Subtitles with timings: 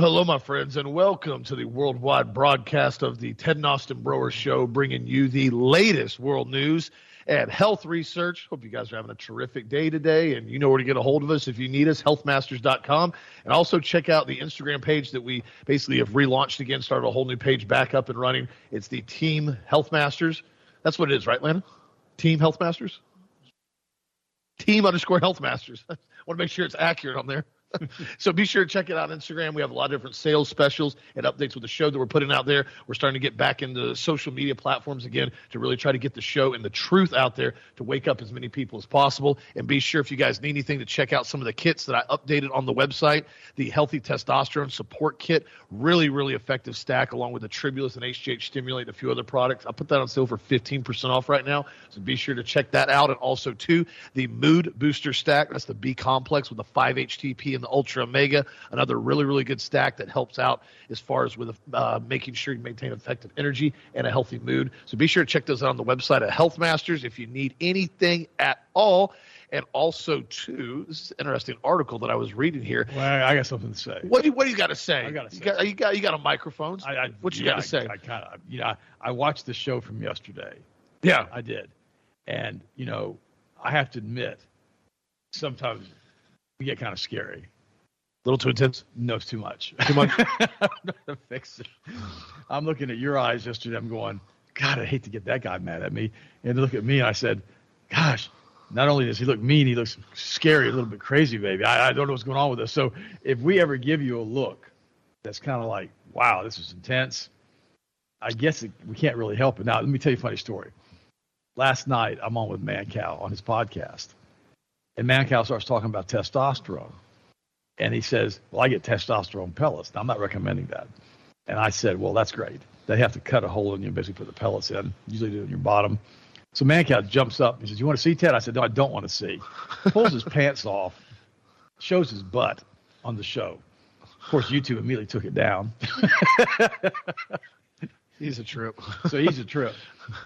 [0.00, 4.00] Well, hello, my friends, and welcome to the worldwide broadcast of the Ted and Austin
[4.00, 6.90] Broer Show, bringing you the latest world news
[7.26, 8.46] and health research.
[8.48, 10.96] Hope you guys are having a terrific day today, and you know where to get
[10.96, 13.12] a hold of us if you need us, healthmasters.com.
[13.44, 17.10] And also check out the Instagram page that we basically have relaunched again, started a
[17.10, 18.48] whole new page back up and running.
[18.70, 20.42] It's the Team Health Masters.
[20.82, 21.62] That's what it is, right, Lana?
[22.16, 23.00] Team Health Masters?
[24.58, 25.84] Team underscore Health Masters.
[25.90, 25.96] I
[26.26, 27.44] want to make sure it's accurate on there.
[28.18, 29.54] so be sure to check it out on Instagram.
[29.54, 32.06] We have a lot of different sales specials and updates with the show that we're
[32.06, 32.66] putting out there.
[32.86, 36.14] We're starting to get back into social media platforms again to really try to get
[36.14, 39.38] the show and the truth out there to wake up as many people as possible.
[39.54, 41.86] And be sure if you guys need anything to check out some of the kits
[41.86, 43.24] that I updated on the website.
[43.56, 48.42] The Healthy Testosterone Support Kit, really, really effective stack along with the Tribulus and HGH
[48.42, 49.66] Stimulate and a few other products.
[49.66, 51.66] I put that on sale for 15% off right now.
[51.90, 53.10] So be sure to check that out.
[53.10, 55.50] And also, too, the Mood Booster Stack.
[55.50, 59.60] That's the B complex with the 5-HTP and the Ultra Omega, another really, really good
[59.60, 63.74] stack that helps out as far as with uh, making sure you maintain effective energy
[63.94, 64.70] and a healthy mood.
[64.86, 67.26] So be sure to check those out on the website at Health Masters if you
[67.26, 69.12] need anything at all.
[69.52, 72.86] And also, too, this is an interesting article that I was reading here.
[72.94, 73.98] Well, I got something to say.
[74.04, 75.04] What do you, what do you got to say?
[75.04, 75.44] I got to say.
[75.44, 76.80] You got, you got you got a microphone.
[76.86, 77.86] I, I, what you yeah, got to say?
[77.86, 80.54] I, I kind of, you know, I, I watched the show from yesterday.
[81.02, 81.26] yeah.
[81.32, 81.68] I did,
[82.28, 83.18] and you know,
[83.62, 84.38] I have to admit,
[85.32, 85.88] sometimes
[86.60, 87.48] we get kind of scary.
[88.24, 88.84] A little too intense.
[88.94, 89.74] No, it's too much.
[89.86, 90.10] Too much.
[90.18, 90.48] I'm
[90.84, 91.68] not gonna fix it.
[92.50, 93.76] I'm looking at your eyes yesterday.
[93.76, 94.20] I'm going,
[94.54, 96.12] God, I hate to get that guy mad at me.
[96.44, 97.40] And to look at me, and I said,
[97.88, 98.30] Gosh,
[98.70, 101.64] not only does he look mean, he looks scary, a little bit crazy, baby.
[101.64, 102.72] I, I don't know what's going on with us.
[102.72, 102.92] So
[103.22, 104.70] if we ever give you a look
[105.22, 107.30] that's kind of like, wow, this is intense,
[108.22, 109.66] I guess it, we can't really help it.
[109.66, 110.70] Now, let me tell you a funny story.
[111.56, 114.08] Last night, I'm on with Mancow on his podcast,
[114.96, 116.92] and Mancow starts talking about testosterone.
[117.78, 119.94] And he says, Well, I get testosterone pellets.
[119.94, 120.86] Now, I'm not recommending that.
[121.46, 122.60] And I said, Well, that's great.
[122.86, 125.30] They have to cut a hole in you and basically put the pellets in, usually
[125.30, 125.98] do it in your bottom.
[126.52, 127.60] So Mancow jumps up.
[127.60, 128.34] He says, You want to see Ted?
[128.34, 129.40] I said, No, I don't want to see.
[129.88, 130.94] Pulls his pants off,
[131.78, 132.62] shows his butt
[133.04, 133.58] on the show.
[134.02, 135.72] Of course, YouTube immediately took it down.
[138.18, 138.78] He's a trip.
[139.08, 139.74] so he's a trip.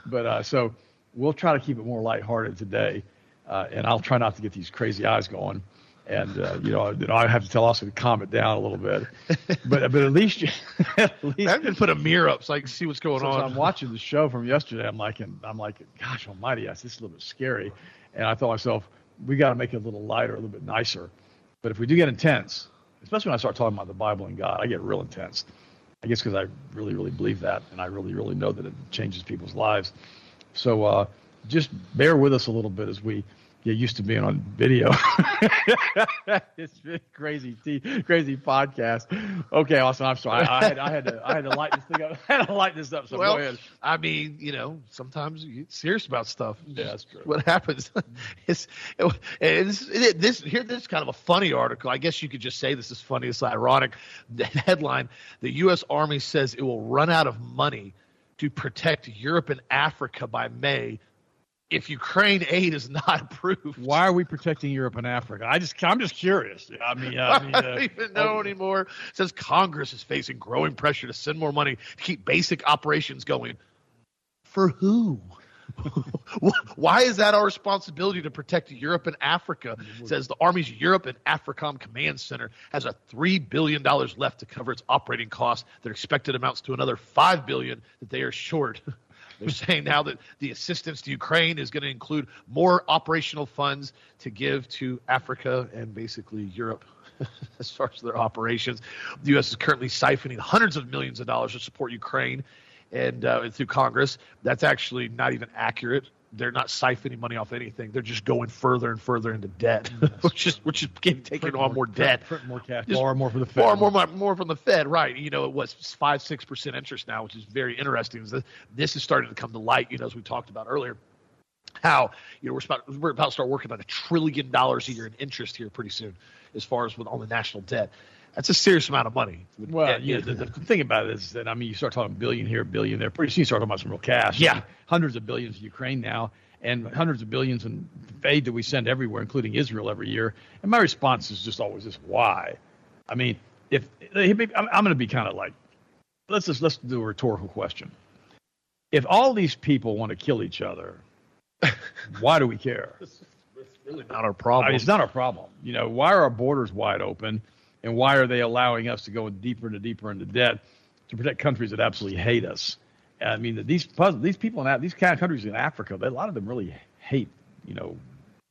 [0.04, 0.74] But uh, so
[1.14, 3.04] we'll try to keep it more lighthearted today.
[3.48, 5.62] Uh, and I'll try not to get these crazy eyes going.
[6.06, 8.58] And uh, you know, you know, I have to tell Austin to calm it down
[8.58, 9.06] a little bit.
[9.66, 10.48] But but at least you,
[10.98, 13.26] at least I'm gonna put a mirror up so I can see what's going so
[13.26, 13.42] on.
[13.42, 14.86] I'm watching the show from yesterday.
[14.86, 17.72] I'm like, and I'm like, gosh almighty, this is a little bit scary.
[18.14, 18.88] And I thought to myself,
[19.26, 21.10] we got to make it a little lighter, a little bit nicer.
[21.62, 22.68] But if we do get intense,
[23.02, 25.46] especially when I start talking about the Bible and God, I get real intense.
[26.02, 26.46] I guess because I
[26.76, 29.94] really, really believe that, and I really, really know that it changes people's lives.
[30.52, 31.06] So uh,
[31.48, 33.24] just bear with us a little bit as we
[33.64, 34.90] get used to being on video.
[36.56, 37.56] it's been crazy,
[38.04, 39.06] crazy podcast.
[39.52, 40.44] Okay, Austin, I'm sorry.
[40.46, 42.18] I, I, had, I had to, I had to light this thing up.
[42.28, 43.08] I had to light this up.
[43.08, 43.58] So well, go ahead.
[43.82, 46.58] I mean, you know, sometimes you get serious about stuff.
[46.66, 47.22] Yeah, that's true.
[47.24, 47.90] What happens?
[48.46, 48.68] it's,
[49.40, 50.62] it's it, this here.
[50.62, 51.88] This is kind of a funny article.
[51.88, 53.28] I guess you could just say this is funny.
[53.28, 53.94] It's ironic.
[54.34, 55.08] The headline:
[55.40, 55.84] The U.S.
[55.88, 57.94] Army says it will run out of money
[58.38, 60.98] to protect Europe and Africa by May
[61.74, 63.78] if Ukraine aid is not approved.
[63.78, 65.46] Why are we protecting Europe and Africa?
[65.48, 66.70] I just, I'm just curious.
[66.84, 68.82] I mean, uh, I, mean, I don't even know anymore.
[68.82, 73.24] It says Congress is facing growing pressure to send more money to keep basic operations
[73.24, 73.56] going.
[74.44, 75.20] For who?
[76.76, 79.76] Why is that our responsibility to protect Europe and Africa?
[80.00, 84.40] It says the Army's Europe and AFRICOM Command Center has a three billion dollars left
[84.40, 85.64] to cover its operating costs.
[85.82, 88.80] Their expected amounts to another five billion that they are short.
[89.40, 93.92] They're saying now that the assistance to Ukraine is going to include more operational funds
[94.20, 96.84] to give to Africa and basically Europe
[97.58, 98.82] as far as their operations.
[99.22, 99.50] The U.S.
[99.50, 102.44] is currently siphoning hundreds of millions of dollars to support Ukraine
[102.92, 104.18] and uh, through Congress.
[104.42, 106.04] That's actually not even accurate.
[106.36, 107.90] They're not siphoning money off anything.
[107.92, 111.56] They're just going further and further into debt, mm, which is which is taking Print
[111.56, 112.22] on more, debt.
[112.24, 113.64] print more cash, Just borrow more for the Fed.
[113.64, 115.16] More, more, more, more from the Fed, right?
[115.16, 118.26] You know, it was five, six percent interest now, which is very interesting.
[118.74, 119.90] This is starting to come to light.
[119.90, 120.96] You know, as we talked about earlier,
[121.82, 122.10] how
[122.40, 125.06] you know we're about we're about to start working on a trillion dollars a year
[125.06, 126.16] in interest here pretty soon,
[126.54, 127.90] as far as with on the national debt.
[128.34, 129.46] That's a serious amount of money.
[129.58, 132.14] Well, And, yeah, the, the thing about it is that I mean, you start talking
[132.14, 133.10] billion here, billion there.
[133.10, 134.40] Pretty soon, you start talking about some real cash.
[134.40, 134.62] Yeah.
[134.86, 137.88] Hundreds of billions in Ukraine now, and hundreds of billions in
[138.24, 140.34] aid that we send everywhere, including Israel every year.
[140.62, 142.56] And my response is just always this: Why?
[143.08, 143.36] I mean,
[143.70, 145.52] if I'm, going to be kind of like,
[146.28, 147.90] let's just let's do a rhetorical question.
[148.90, 150.96] If all these people want to kill each other,
[152.20, 152.94] why do we care?
[153.00, 153.22] it's
[153.84, 154.66] really not our I problem.
[154.66, 155.46] mean, it's not our problem.
[155.62, 157.42] You know, why are our borders wide open?
[157.84, 160.58] And why are they allowing us to go deeper and deeper into debt
[161.08, 162.78] to protect countries that absolutely hate us?
[163.20, 163.86] I mean, these
[164.16, 167.28] these people in these kind of countries in Africa, a lot of them really hate,
[167.66, 167.96] you know,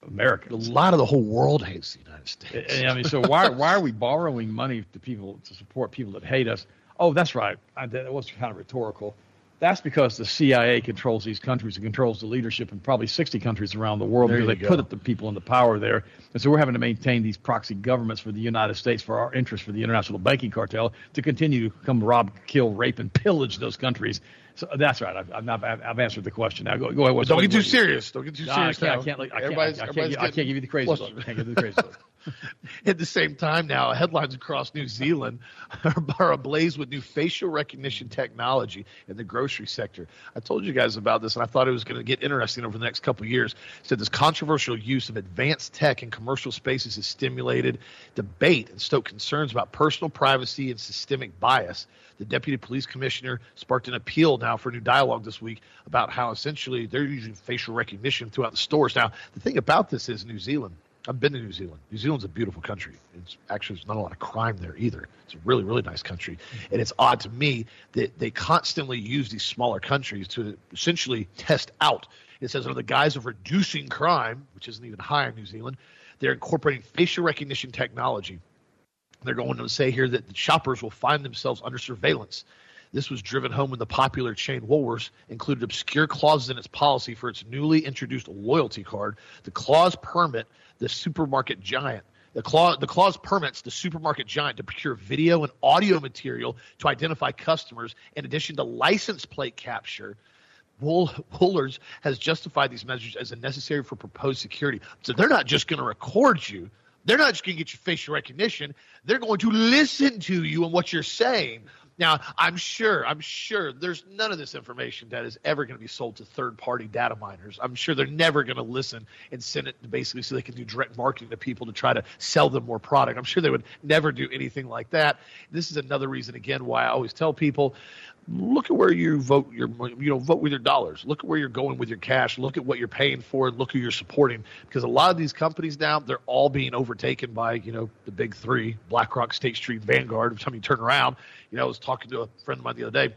[0.08, 0.54] America.
[0.54, 2.82] A lot of the whole world hates the United States.
[2.84, 6.24] I mean, so why why are we borrowing money to people to support people that
[6.24, 6.68] hate us?
[7.00, 7.58] Oh, that's right.
[7.76, 9.16] I, that was kind of rhetorical.
[9.64, 13.76] That's because the CIA controls these countries and controls the leadership in probably 60 countries
[13.76, 14.76] around the world There because they go.
[14.76, 16.04] put the people in the power there.
[16.34, 19.34] And so we're having to maintain these proxy governments for the United States for our
[19.34, 23.58] interest for the international banking cartel to continue to come rob, kill, rape, and pillage
[23.58, 24.20] those countries.
[24.56, 25.16] So that's right.
[25.16, 26.66] I've, I've, not- I've answered the question.
[26.66, 27.30] Now go, go ahead.
[27.30, 28.12] Don't get too serious.
[28.12, 30.36] Don't get too I serious can't, I can't, I can't, I can't, give- I can't
[30.36, 31.00] give you the crazy look.
[31.18, 32.00] I can't give you the crazy look.
[32.86, 35.40] At the same time, now headlines across New Zealand
[36.20, 40.08] are, ablaze with new facial recognition technology in the grocery sector.
[40.36, 42.66] I told you guys about this, and I thought it was going to get interesting
[42.66, 43.56] over the next couple years.
[43.84, 47.80] Said this controversial use of advanced tech in commercial spaces has stimulated
[48.16, 51.88] debate and stoked concerns about personal privacy and systemic bias.
[52.20, 56.32] The deputy police commissioner sparked an appeal now for new dialogue this week about how
[56.32, 58.96] essentially they're using facial recognition throughout the stores.
[58.96, 60.76] Now, the thing about this is New Zealand.
[61.08, 61.80] I've been to New Zealand.
[61.92, 62.94] New Zealand's a beautiful country.
[63.18, 65.08] It's actually there's not a lot of crime there either.
[65.26, 66.74] It's a really really nice country, mm-hmm.
[66.74, 71.72] and it's odd to me that they constantly use these smaller countries to essentially test
[71.82, 72.08] out.
[72.40, 75.78] It says under the guise of reducing crime, which isn't even high in New Zealand,
[76.20, 78.40] they're incorporating facial recognition technology.
[79.24, 82.44] They're going to say here that the shoppers will find themselves under surveillance.
[82.94, 87.16] This was driven home when the popular chain Woolworths included obscure clauses in its policy
[87.16, 89.18] for its newly introduced loyalty card.
[89.44, 90.48] The clause permit
[90.84, 92.04] the supermarket giant.
[92.34, 96.90] The clause, the clause permits the supermarket giant to procure video and audio material to
[96.90, 100.18] identify customers, in addition to license plate capture.
[100.82, 104.82] Wool, Woolers has justified these measures as necessary for proposed security.
[105.04, 106.70] So they're not just going to record you.
[107.06, 108.76] They're not just going to get your facial recognition.
[109.06, 111.62] They're going to listen to you and what you're saying.
[111.98, 115.82] Now, I'm sure, I'm sure there's none of this information that is ever going to
[115.82, 117.60] be sold to third party data miners.
[117.62, 120.66] I'm sure they're never going to listen and send it basically so they can do
[120.66, 123.18] direct marketing to people to try to sell them more product.
[123.18, 125.20] I'm sure they would never do anything like that.
[125.52, 127.76] This is another reason, again, why I always tell people
[128.28, 131.04] look at where you vote your you know vote with your dollars.
[131.06, 132.38] Look at where you're going with your cash.
[132.38, 134.44] Look at what you're paying for and look who you're supporting.
[134.68, 138.12] Because a lot of these companies now they're all being overtaken by you know the
[138.12, 140.32] big three blackrock state street vanguard.
[140.32, 141.16] Every time you turn around
[141.52, 143.16] you know i was talking to a friend of mine the other day.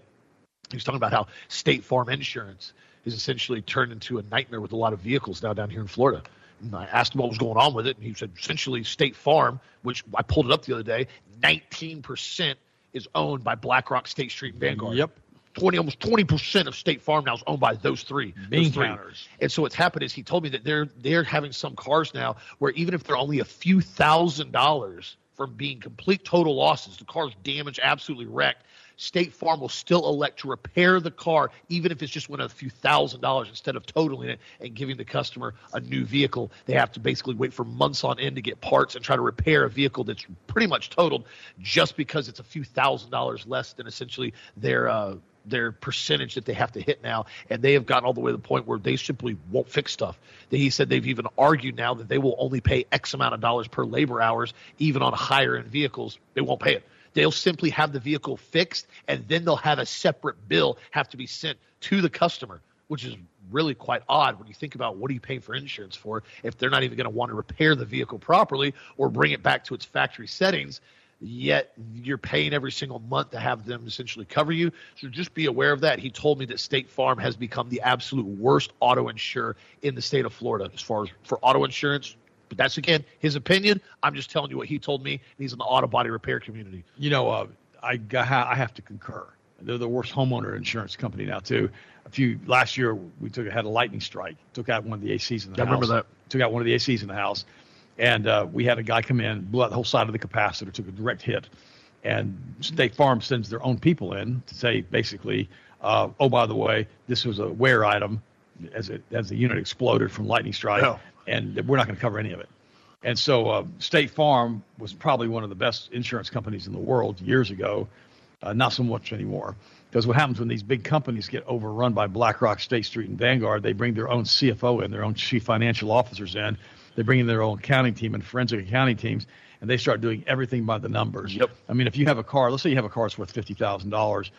[0.71, 2.73] He was talking about how state farm insurance
[3.05, 5.87] is essentially turned into a nightmare with a lot of vehicles now down here in
[5.87, 6.23] florida.
[6.61, 9.15] And I asked him what was going on with it, and he said essentially State
[9.15, 11.07] Farm, which I pulled it up the other day,
[11.41, 12.55] 19%
[12.97, 14.97] is owned by BlackRock, State Street, and Vanguard.
[14.97, 15.11] Yep.
[15.55, 18.35] 20 almost 20% of State Farm now is owned by those three.
[18.51, 18.87] Those three.
[18.87, 19.27] counters.
[19.41, 22.37] And so what's happened is he told me that they're they're having some cars now
[22.59, 27.05] where even if they're only a few thousand dollars from being complete total losses, the
[27.05, 28.65] car's damaged, absolutely wrecked,
[28.97, 32.51] State Farm will still elect to repair the car, even if it's just one of
[32.51, 36.51] a few thousand dollars instead of totaling it and giving the customer a new vehicle.
[36.65, 39.23] They have to basically wait for months on end to get parts and try to
[39.23, 41.25] repair a vehicle that's pretty much totaled
[41.61, 46.45] just because it's a few thousand dollars less than essentially their uh, their percentage that
[46.45, 48.67] they have to hit now, and they have gotten all the way to the point
[48.67, 50.19] where they simply won't fix stuff.
[50.51, 53.69] He said they've even argued now that they will only pay X amount of dollars
[53.69, 56.19] per labor hours, even on higher end vehicles.
[56.35, 56.85] They won't pay it.
[57.17, 61.17] They'll simply have the vehicle fixed, and then they'll have a separate bill have to
[61.17, 63.17] be sent to the customer, which is
[63.51, 66.59] really quite odd when you think about what are you paying for insurance for if
[66.59, 69.65] they're not even going to want to repair the vehicle properly or bring it back
[69.65, 70.83] to its factory settings
[71.23, 74.71] yet you're paying every single month to have them essentially cover you.
[74.97, 75.99] So just be aware of that.
[75.99, 80.03] He told me that State Farm has become the absolute worst auto insurer in the
[80.03, 82.17] state of Florida as far as for auto insurance.
[82.49, 83.81] But that's again his opinion.
[84.03, 85.13] I'm just telling you what he told me.
[85.13, 86.85] And he's in the auto body repair community.
[86.97, 87.47] You know, uh,
[87.83, 89.27] I I have to concur.
[89.61, 91.71] They're the worst homeowner insurance company now too.
[92.05, 95.11] A few last year we took had a lightning strike, took out one of the
[95.11, 95.73] ACs in the I house.
[95.73, 96.07] remember that.
[96.29, 97.45] Took out one of the ACs in the house,
[97.99, 100.19] and uh, we had a guy come in, blew out the whole side of the
[100.19, 101.49] capacitor, took a direct hit,
[102.05, 105.49] and State Farm sends their own people in to say basically,
[105.83, 108.23] uh, oh by the way, this was a wear item
[108.73, 111.01] as it as the unit exploded from lightning strike, Oh.
[111.27, 112.49] And we're not going to cover any of it.
[113.03, 116.79] And so uh, State Farm was probably one of the best insurance companies in the
[116.79, 117.89] world years ago,
[118.43, 119.55] uh, not so much anymore.
[119.91, 123.63] Because what happens when these big companies get overrun by BlackRock, State Street, and Vanguard,
[123.63, 126.59] they bring their own CFO in, their own chief financial officers in,
[126.97, 129.27] they bring in their own accounting team and forensic accounting teams,
[129.61, 131.35] and they start doing everything by the numbers.
[131.35, 131.51] Yep.
[131.69, 133.31] I mean, if you have a car, let's say you have a car that's worth
[133.31, 134.31] fifty thousand dollars,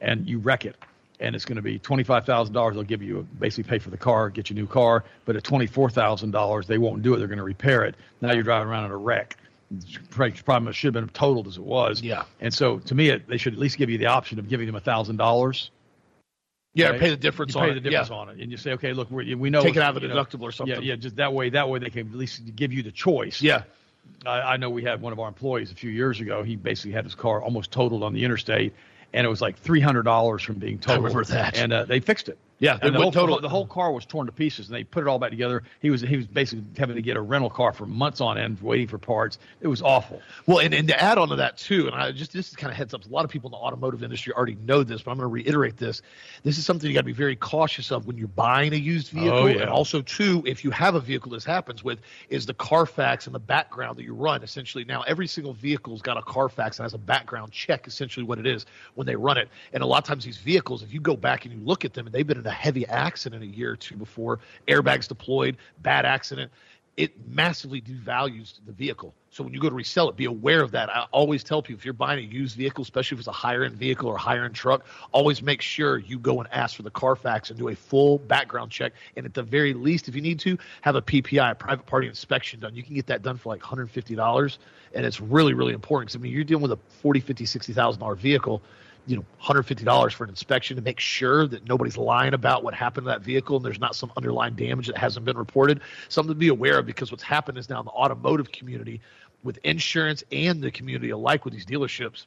[0.00, 0.76] and you wreck it,
[1.20, 2.74] and it's going to be twenty five thousand dollars.
[2.74, 5.04] They'll give you basically pay for the car, get you a new car.
[5.24, 7.18] But at twenty four thousand dollars, they won't do it.
[7.18, 7.94] They're going to repair it.
[8.20, 9.36] Now you're driving around in a wreck.
[10.10, 12.00] Probably should have been totaled as it was.
[12.00, 12.24] Yeah.
[12.40, 14.66] And so to me, it, they should at least give you the option of giving
[14.66, 15.70] them a thousand dollars.
[16.74, 16.98] Yeah, Okay.
[16.98, 17.74] pay the difference You on pay it.
[17.74, 18.14] the difference yeah.
[18.16, 20.08] on it, and you say, okay, look, we we know Take it out of the
[20.08, 20.76] you know, deductible or something.
[20.82, 21.50] Yeah, yeah, just that way.
[21.50, 23.42] That way, they can at least give you the choice.
[23.42, 23.62] Yeah.
[24.24, 26.42] I, I know we had one of our employees a few years ago.
[26.42, 28.74] He basically had his car almost totaled on the interstate,
[29.12, 31.04] and it was like three hundred dollars from being totaled.
[31.04, 31.56] remember that.
[31.58, 32.38] And uh, they fixed it.
[32.60, 35.02] Yeah, and the whole, total- the whole car was torn to pieces, and they put
[35.02, 35.62] it all back together.
[35.80, 38.60] He was he was basically having to get a rental car for months on end,
[38.60, 39.38] waiting for parts.
[39.60, 40.20] It was awful.
[40.46, 42.70] Well, and, and to add on to that too, and I just this is kind
[42.72, 43.04] of heads up.
[43.04, 45.32] A lot of people in the automotive industry already know this, but I'm going to
[45.32, 46.02] reiterate this.
[46.42, 49.16] This is something you got to be very cautious of when you're buying a used
[49.16, 49.60] oh, vehicle, Oh, yeah.
[49.60, 53.34] and also too, if you have a vehicle this happens with, is the Carfax and
[53.34, 54.42] the background that you run.
[54.42, 57.86] Essentially, now every single vehicle's got a Carfax and has a background check.
[57.86, 60.82] Essentially, what it is when they run it, and a lot of times these vehicles,
[60.82, 62.86] if you go back and you look at them, and they've been in a heavy
[62.86, 66.50] accident a year or two before, airbags deployed, bad accident
[66.98, 69.14] it massively devalues the vehicle.
[69.30, 70.90] So when you go to resell it, be aware of that.
[70.90, 73.62] I always tell people if you're buying a used vehicle, especially if it's a higher
[73.62, 76.90] end vehicle or higher end truck, always make sure you go and ask for the
[76.90, 78.94] Carfax and do a full background check.
[79.16, 82.08] And at the very least, if you need to, have a PPI, a private party
[82.08, 82.74] inspection done.
[82.74, 84.58] You can get that done for like $150.
[84.92, 88.00] And it's really, really important because I mean you're dealing with a 40, 50, 60,000
[88.00, 88.60] dollar vehicle
[89.08, 93.06] you know, $150 for an inspection to make sure that nobody's lying about what happened
[93.06, 95.80] to that vehicle and there's not some underlying damage that hasn't been reported.
[96.10, 99.00] Something to be aware of because what's happened is now in the automotive community
[99.42, 102.26] with insurance and the community alike with these dealerships,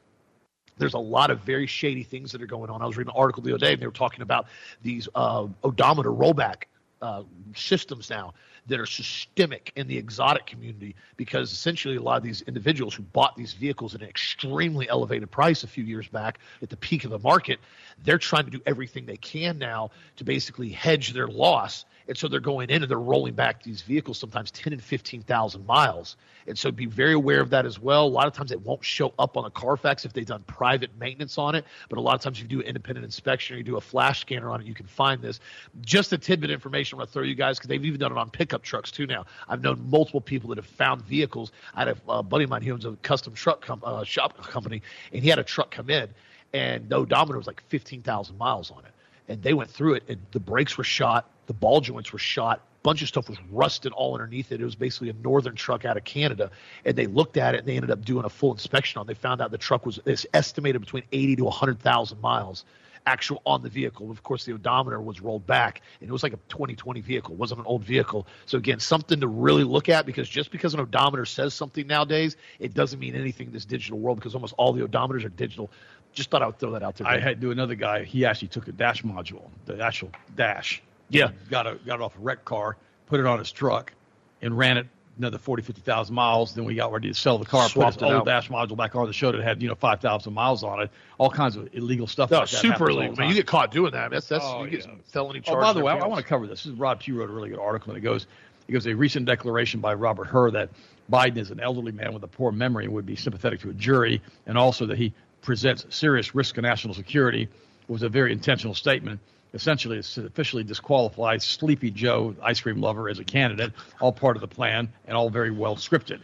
[0.80, 2.82] there's a lot of very shady things that are going on.
[2.82, 4.48] I was reading an article the other day and they were talking about
[4.82, 6.64] these uh, odometer rollback
[7.04, 7.22] uh,
[7.56, 8.34] systems now
[8.68, 13.04] that are systemic in the exotic community because essentially a lot of these individuals who
[13.04, 17.04] bought these vehicles at an extremely elevated price a few years back at the peak
[17.04, 17.60] of the market,
[18.04, 21.86] they're trying to do everything they can now to basically hedge their loss.
[22.08, 25.66] And so they're going in and they're rolling back these vehicles sometimes 10 and 15,000
[25.66, 26.18] miles.
[26.48, 28.06] And so be very aware of that as well.
[28.06, 30.90] A lot of times it won't show up on a Carfax if they've done private
[31.00, 31.66] maintenance on it.
[31.90, 33.82] But a lot of times if you do an independent inspection or you do a
[33.82, 35.40] flash scanner on it, you can find this.
[35.82, 38.12] Just a tidbit of information I'm going to throw you guys because they've even done
[38.12, 39.26] it on pickup trucks too now.
[39.48, 41.52] I've known multiple people that have found vehicles.
[41.76, 44.82] I had a buddy of mine who owns a custom truck com- uh, shop company,
[45.14, 46.10] and he had a truck come in,
[46.54, 48.92] and the odometer was like 15,000 miles on it.
[49.28, 52.62] And they went through it, and the brakes were shot, the ball joints were shot,
[52.82, 54.62] bunch of stuff was rusted all underneath it.
[54.62, 56.50] It was basically a northern truck out of Canada,
[56.86, 59.06] and they looked at it and they ended up doing a full inspection on.
[59.06, 59.08] it.
[59.08, 60.00] They found out the truck was
[60.34, 62.64] estimated between 80 to 100,000 miles
[63.06, 64.10] actual on the vehicle.
[64.12, 67.34] Of course, the odometer was rolled back, and it was like a 2020 vehicle.
[67.34, 68.28] It wasn't an old vehicle.
[68.46, 72.38] So again, something to really look at because just because an odometer says something nowadays,
[72.60, 75.70] it doesn't mean anything in this digital world because almost all the odometers are digital.
[76.14, 77.08] Just thought I would throw that out there.
[77.08, 78.06] I had to another guy.
[78.06, 80.82] He actually took a dash module, the actual dash.
[81.12, 81.32] Yeah.
[81.50, 82.78] Got a got it off a wrecked car,
[83.08, 83.94] put it on his truck,
[84.42, 84.88] and ran it
[85.18, 86.56] another 40, 50,000 miles.
[86.56, 88.26] Then we got ready to sell the car, Swapped put it old out.
[88.26, 90.90] dash module back on the show that had you know 5,000 miles on it.
[91.18, 92.32] All kinds of illegal stuff.
[92.32, 93.16] No, like that super illegal.
[93.16, 94.12] Man, you get caught doing that.
[94.12, 94.94] That's that's Oh, you get yeah.
[95.08, 96.64] felony Oh, by the way, I, I want to cover this.
[96.64, 98.26] This is Rob Pugh wrote a really good article, and it goes,
[98.68, 100.70] it goes a recent declaration by Robert Hur that
[101.12, 103.74] Biden is an elderly man with a poor memory and would be sympathetic to a
[103.74, 107.50] jury, and also that he presents serious risk to national security
[107.88, 109.20] was a very intentional statement.
[109.54, 114.48] Essentially, officially disqualifies Sleepy Joe, ice cream lover, as a candidate, all part of the
[114.48, 116.22] plan and all very well scripted.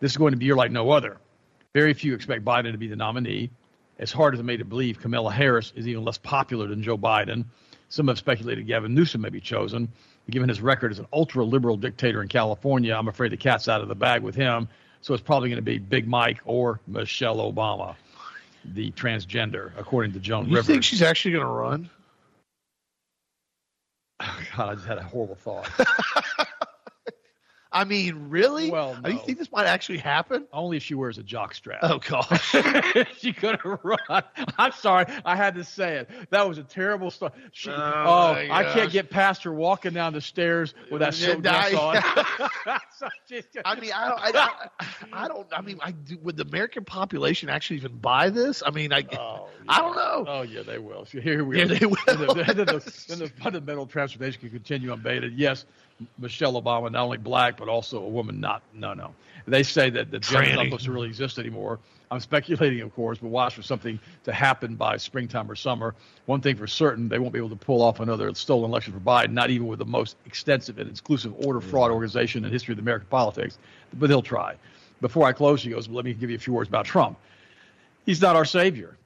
[0.00, 1.18] This is going to be year like no other.
[1.74, 3.50] Very few expect Biden to be the nominee.
[3.98, 6.96] As hard as it made to believe, Kamala Harris is even less popular than Joe
[6.96, 7.44] Biden.
[7.90, 9.88] Some have speculated Gavin Newsom may be chosen.
[10.30, 13.80] Given his record as an ultra liberal dictator in California, I'm afraid the cat's out
[13.80, 14.68] of the bag with him.
[15.00, 17.94] So it's probably going to be Big Mike or Michelle Obama,
[18.64, 20.66] the transgender, according to Joan You Rivers.
[20.66, 21.90] think she's actually going to run?
[24.20, 25.68] Oh, God, I just had a horrible thought.
[27.70, 28.70] I mean, really?
[28.70, 30.46] Well, Oh, you think this might actually happen?
[30.52, 31.80] Only if she wears a jock strap.
[31.82, 32.54] Oh gosh.
[33.18, 33.98] she could have run.
[34.56, 36.10] I'm sorry, I had to say it.
[36.30, 37.32] That was a terrible story.
[37.52, 41.42] She, Oh, oh, I can't get past her walking down the stairs with that silk
[41.42, 41.96] dress on.
[41.98, 44.48] I- So just- I mean, I don't, I,
[44.80, 45.46] I, I don't.
[45.52, 48.62] I mean, I do, would the American population actually even buy this?
[48.66, 50.24] I mean, I, Oh, I don't know.
[50.26, 51.04] Oh yeah, they will.
[51.06, 51.68] So here we Yeah, are.
[51.68, 51.96] they will.
[52.06, 55.34] Then the, then the, then the fundamental transformation can continue unabated.
[55.34, 55.64] Yes,
[56.18, 58.40] Michelle Obama, not only black but also a woman.
[58.40, 59.14] Not no no.
[59.46, 60.64] They say that the gender Tranny.
[60.64, 61.78] supposed to really exist anymore.
[62.10, 65.94] I'm speculating, of course, but watch for something to happen by springtime or summer.
[66.24, 69.00] One thing for certain, they won't be able to pull off another stolen election for
[69.00, 72.72] Biden, not even with the most extensive and exclusive order fraud organization in the history
[72.72, 73.58] of American politics.
[73.92, 74.54] But they'll try.
[75.02, 77.18] Before I close, she goes, let me give you a few words about Trump.
[78.06, 78.96] He's not our savior.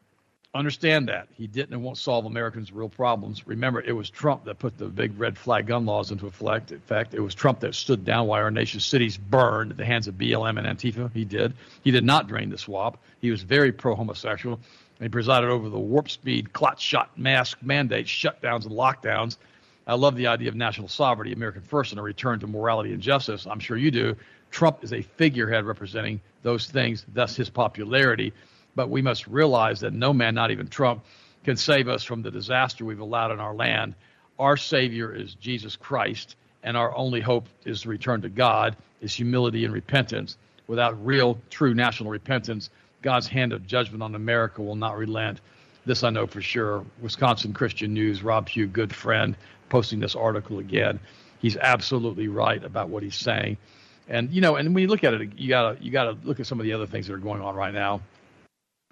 [0.54, 1.28] Understand that.
[1.32, 3.47] He didn't and won't solve Americans' real problems.
[3.47, 6.73] Remember, it was Trump that put the big red flag gun laws into effect.
[6.73, 9.85] In fact, it was Trump that stood down while our nation's cities burned at the
[9.87, 11.11] hands of BLM and Antifa.
[11.14, 11.54] He did.
[11.82, 12.99] He did not drain the swamp.
[13.23, 14.61] He was very pro homosexual.
[15.00, 19.38] He presided over the warp speed, clot shot mask mandates, shutdowns, and lockdowns.
[19.87, 23.00] I love the idea of national sovereignty, American first, and a return to morality and
[23.00, 23.47] justice.
[23.47, 24.16] I'm sure you do.
[24.50, 28.35] Trump is a figurehead representing those things, thus his popularity.
[28.74, 31.04] But we must realize that no man, not even Trump,
[31.44, 33.94] can save us from the disaster we've allowed in our land.
[34.38, 39.14] Our Savior is Jesus Christ, and our only hope is to return to God, is
[39.14, 40.36] humility and repentance.
[40.66, 42.70] Without real, true national repentance,
[43.02, 45.40] God's hand of judgment on America will not relent.
[45.84, 46.84] This I know for sure.
[47.00, 49.36] Wisconsin Christian News, Rob Pugh, good friend,
[49.68, 51.00] posting this article again.
[51.40, 53.56] He's absolutely right about what he's saying.
[54.08, 56.46] And you know, and when you look at it, you gotta you gotta look at
[56.46, 58.00] some of the other things that are going on right now.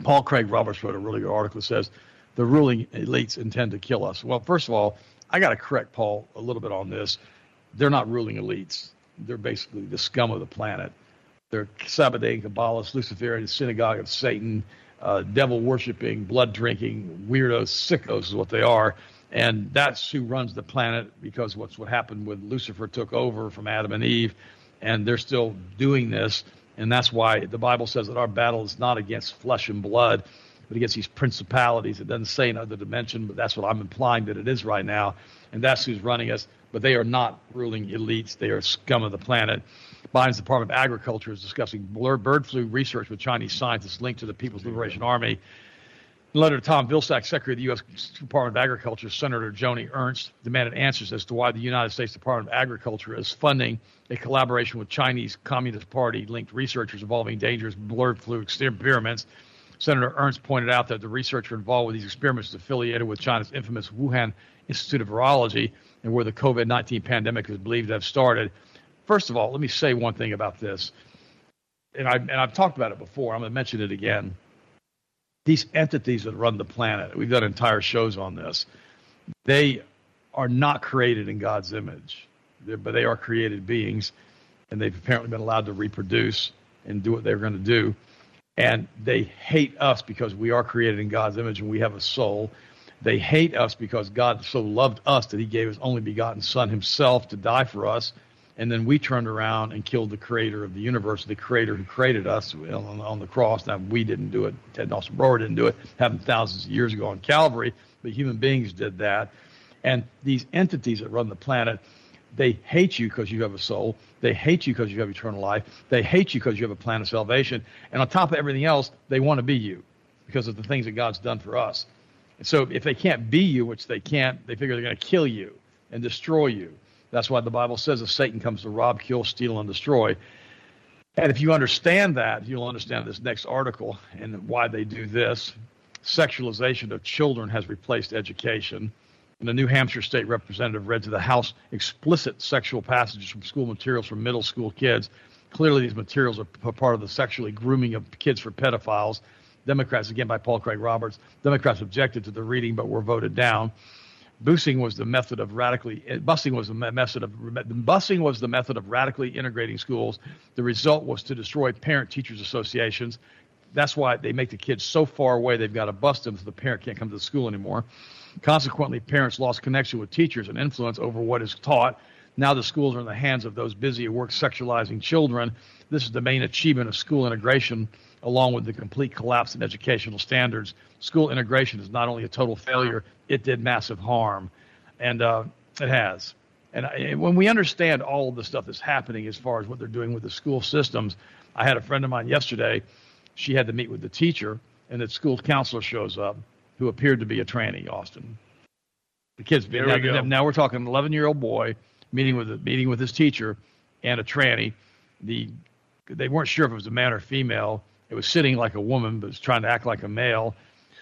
[0.02, 1.90] Paul Craig Roberts wrote a really good article that says
[2.36, 4.24] the ruling elites intend to kill us.
[4.24, 4.96] Well, first of all,
[5.30, 7.18] I got to correct Paul a little bit on this.
[7.74, 8.90] They're not ruling elites.
[9.18, 10.92] They're basically the scum of the planet.
[11.50, 14.62] They're Sabbatean Kabbalists, Luciferian synagogue of Satan,
[15.02, 18.94] uh, devil worshiping, blood drinking, weirdos, sickos is what they are.
[19.32, 23.66] And that's who runs the planet because what's what happened when Lucifer took over from
[23.66, 24.34] Adam and Eve.
[24.82, 26.44] And they're still doing this.
[26.80, 30.24] And that's why the Bible says that our battle is not against flesh and blood,
[30.66, 32.00] but against these principalities.
[32.00, 35.14] It doesn't say another dimension, but that's what I'm implying that it is right now.
[35.52, 36.48] And that's who's running us.
[36.72, 39.60] But they are not ruling elites, they are scum of the planet.
[40.14, 44.32] Biden's Department of Agriculture is discussing bird flu research with Chinese scientists linked to the
[44.32, 45.38] People's Liberation Army.
[46.32, 48.10] In a letter to Tom Vilsack, Secretary of the U.S.
[48.10, 52.48] Department of Agriculture, Senator Joni Ernst demanded answers as to why the United States Department
[52.48, 58.16] of Agriculture is funding a collaboration with Chinese Communist Party linked researchers involving dangerous bird
[58.16, 59.26] flu experiments.
[59.80, 63.50] Senator Ernst pointed out that the researcher involved with these experiments is affiliated with China's
[63.50, 64.32] infamous Wuhan
[64.68, 65.72] Institute of Virology
[66.04, 68.52] and where the COVID 19 pandemic is believed to have started.
[69.04, 70.92] First of all, let me say one thing about this.
[71.96, 73.34] And, I, and I've talked about it before.
[73.34, 74.36] I'm going to mention it again
[75.50, 78.66] these entities that run the planet, we've done entire shows on this,
[79.46, 79.82] they
[80.32, 82.28] are not created in God's image,
[82.64, 84.12] They're, but they are created beings,
[84.70, 86.52] and they've apparently been allowed to reproduce
[86.86, 87.96] and do what they're going to do.
[88.58, 92.00] And they hate us because we are created in God's image and we have a
[92.00, 92.52] soul.
[93.02, 96.68] They hate us because God so loved us that he gave his only begotten Son
[96.68, 98.12] himself to die for us
[98.60, 101.82] and then we turned around and killed the creator of the universe, the creator who
[101.82, 103.66] created us on, on the cross.
[103.66, 104.54] Now, we didn't do it.
[104.74, 105.76] Ted Nelson Broer didn't do it.
[105.98, 109.30] Happened thousands of years ago on Calvary, but human beings did that.
[109.82, 111.80] And these entities that run the planet,
[112.36, 113.96] they hate you because you have a soul.
[114.20, 115.64] They hate you because you have eternal life.
[115.88, 117.64] They hate you because you have a plan of salvation.
[117.92, 119.82] And on top of everything else, they want to be you
[120.26, 121.86] because of the things that God's done for us.
[122.36, 125.06] And so if they can't be you, which they can't, they figure they're going to
[125.06, 125.54] kill you
[125.90, 126.74] and destroy you.
[127.10, 130.16] That's why the Bible says that Satan comes to rob, kill, steal, and destroy.
[131.16, 135.52] And if you understand that, you'll understand this next article and why they do this.
[136.04, 138.92] Sexualization of children has replaced education.
[139.40, 143.66] And the New Hampshire state representative read to the House explicit sexual passages from school
[143.66, 145.10] materials for middle school kids.
[145.50, 149.20] Clearly, these materials are part of the sexually grooming of kids for pedophiles.
[149.66, 153.72] Democrats, again by Paul Craig Roberts, Democrats objected to the reading but were voted down.
[154.42, 158.48] Busing was the method of radically eh, busing was the method of busing was the
[158.48, 160.18] method of radically integrating schools.
[160.54, 163.18] The result was to destroy parent teachers associations.
[163.74, 166.44] That's why they make the kids so far away they've got to bust them so
[166.44, 167.84] the parent can't come to the school anymore.
[168.42, 172.00] Consequently, parents lost connection with teachers and influence over what is taught.
[172.36, 175.52] Now the schools are in the hands of those busy at work sexualizing children.
[175.90, 177.88] This is the main achievement of school integration
[178.22, 180.74] along with the complete collapse in educational standards.
[181.00, 184.50] School integration is not only a total failure, it did massive harm.
[184.98, 185.44] And uh,
[185.80, 186.34] it has.
[186.72, 189.78] And, and when we understand all of the stuff that's happening as far as what
[189.78, 191.16] they're doing with the school systems,
[191.56, 192.82] I had a friend of mine yesterday.
[193.34, 196.36] She had to meet with the teacher, and the school counselor shows up
[196.78, 198.38] who appeared to be a tranny, Austin.
[199.36, 200.20] The kids, there now, we go.
[200.20, 201.74] now we're talking an 11 year old boy
[202.12, 203.56] meeting with, meeting with his teacher
[204.02, 204.72] and a tranny.
[205.22, 205.48] The,
[206.08, 208.80] they weren't sure if it was a man or female it was sitting like a
[208.80, 210.54] woman, but was trying to act like a male.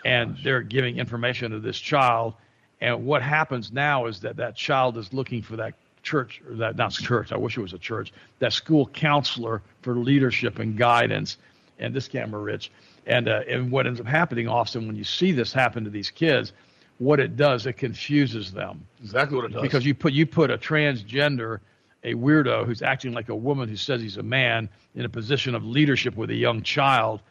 [0.05, 2.35] And they're giving information to this child.
[2.81, 6.77] And what happens now is that that child is looking for that church, or that
[6.77, 11.39] not church, I wish it was a church, that school counselor for leadership and guidance.
[11.81, 12.71] And this camera, Rich.
[13.07, 16.11] And, uh, and what ends up happening often when you see this happen to these
[16.11, 16.53] kids,
[16.99, 18.85] what it does, it confuses them.
[19.01, 19.63] Exactly what it does.
[19.63, 21.61] Because you put you put a transgender
[22.05, 25.55] a weirdo who's acting like a woman who says he's a man in a position
[25.55, 27.23] of leadership with a young child,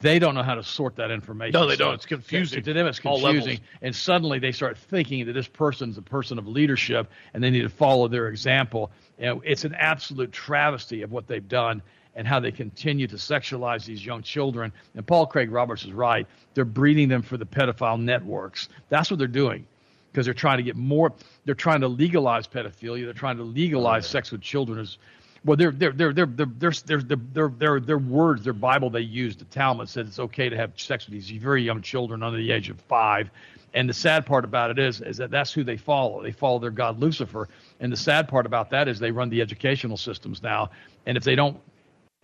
[0.00, 1.52] they don't know how to sort that information.
[1.52, 1.94] No, they So don't.
[1.94, 2.62] It's confusing.
[2.62, 3.60] To them, it's confusing.
[3.80, 7.62] And suddenly they start thinking that this person's a person of leadership and they need
[7.62, 8.90] to follow their example.
[9.18, 11.82] And it's an absolute travesty of what they've done
[12.16, 14.72] and how they continue to sexualize these young children.
[14.94, 16.26] And Paul Craig Roberts is right.
[16.54, 18.68] They're breeding them for the pedophile networks.
[18.88, 19.66] That's what they're doing
[20.14, 21.12] because they're trying to get more.
[21.44, 23.04] They're trying to legalize pedophilia.
[23.04, 24.96] They're trying to legalize sex with children Is
[25.44, 29.36] well, their their their their their their their their their words, their Bible they use,
[29.36, 32.52] the Talmud said it's okay to have sex with these very young children under the
[32.52, 33.28] age of five.
[33.74, 36.22] And the sad part about it is, is that that's who they follow.
[36.22, 37.48] They follow their god Lucifer.
[37.80, 40.70] And the sad part about that is they run the educational systems now.
[41.06, 41.58] And if they don't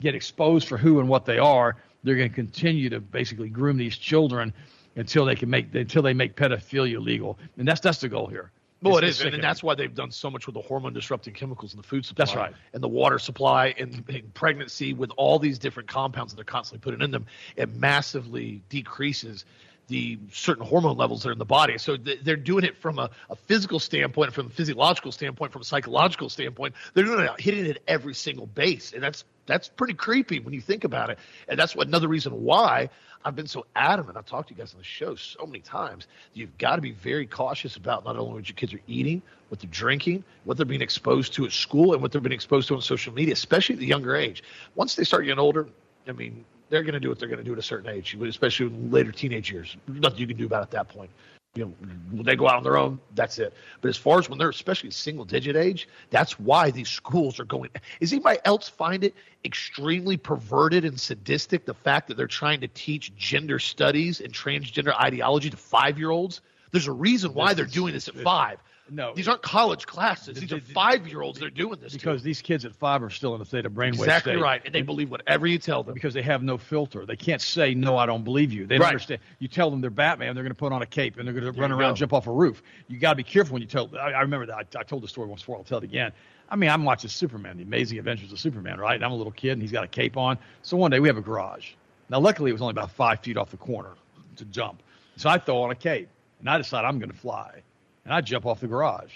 [0.00, 1.74] get exposed for who and what they are,
[2.04, 4.54] they're going to continue to basically groom these children
[4.96, 7.38] until they can make until they make pedophilia legal.
[7.56, 8.50] And that's that's the goal here.
[8.82, 11.34] Well, It's- it's is, and, that's why they've done so much with the hormone disrupting
[11.34, 12.24] chemicals in the food supply.
[12.24, 12.54] That's right.
[12.72, 16.82] And the water supply and, and pregnancy with all these different compounds that they're constantly
[16.82, 17.26] putting in them,
[17.56, 19.44] it massively decreases
[19.88, 21.76] the certain hormone levels that are in the body.
[21.76, 25.62] So th- they're doing it from a, a physical standpoint, from a physiological standpoint, from
[25.62, 26.74] a psychological standpoint.
[26.94, 30.54] They're doing it hitting it at every single base, and that's that's pretty creepy when
[30.54, 31.18] you think about it.
[31.48, 32.88] And that's what another reason why
[33.24, 34.16] I've been so adamant.
[34.16, 36.06] I've talked to you guys on the show so many times.
[36.32, 39.60] You've got to be very cautious about not only what your kids are eating, what
[39.60, 42.74] they're drinking, what they're being exposed to at school, and what they're being exposed to
[42.74, 44.42] on social media, especially at the younger age.
[44.74, 45.68] Once they start getting older,
[46.08, 48.14] I mean, they're going to do what they're going to do at a certain age,
[48.14, 49.76] especially in later teenage years.
[49.86, 51.10] Nothing you can do about it at that point.
[51.56, 51.74] You
[52.12, 53.52] know, they go out on their own, that's it.
[53.80, 57.44] But as far as when they're especially single digit age, that's why these schools are
[57.44, 57.70] going.
[57.98, 62.68] Is anybody else find it extremely perverted and sadistic the fact that they're trying to
[62.68, 66.40] teach gender studies and transgender ideology to five year olds?
[66.72, 68.58] There's a reason why they're doing this at five.
[68.92, 69.14] No.
[69.14, 70.36] these aren't college classes.
[70.40, 71.38] These are five year olds.
[71.38, 71.98] They're doing this to.
[71.98, 74.42] because these kids at five are still in a state of brainwave exactly state.
[74.42, 75.94] right, and they believe whatever you tell them.
[75.94, 77.06] because they have no filter.
[77.06, 77.96] They can't say no.
[77.96, 78.66] I don't believe you.
[78.66, 78.88] They don't Right.
[78.88, 79.20] understand.
[79.38, 81.54] You tell them they're Batman, they're going to put on a cape and they're going
[81.54, 81.98] to run around, go.
[81.98, 82.64] jump off a roof.
[82.88, 83.88] You got to be careful when you tell.
[83.96, 84.56] I, I remember that.
[84.74, 85.56] I, I told the story once before.
[85.58, 86.10] I'll tell it again.
[86.48, 88.96] I mean, I'm watching Superman, The Amazing Adventures of Superman, right?
[88.96, 90.36] And I'm a little kid, and he's got a cape on.
[90.62, 91.74] So one day we have a garage.
[92.08, 93.90] Now, luckily, it was only about five feet off the corner
[94.34, 94.82] to jump.
[95.14, 96.08] So I throw on a cape,
[96.40, 97.62] and I decide I'm going to fly,
[98.04, 99.12] and I jump off the garage,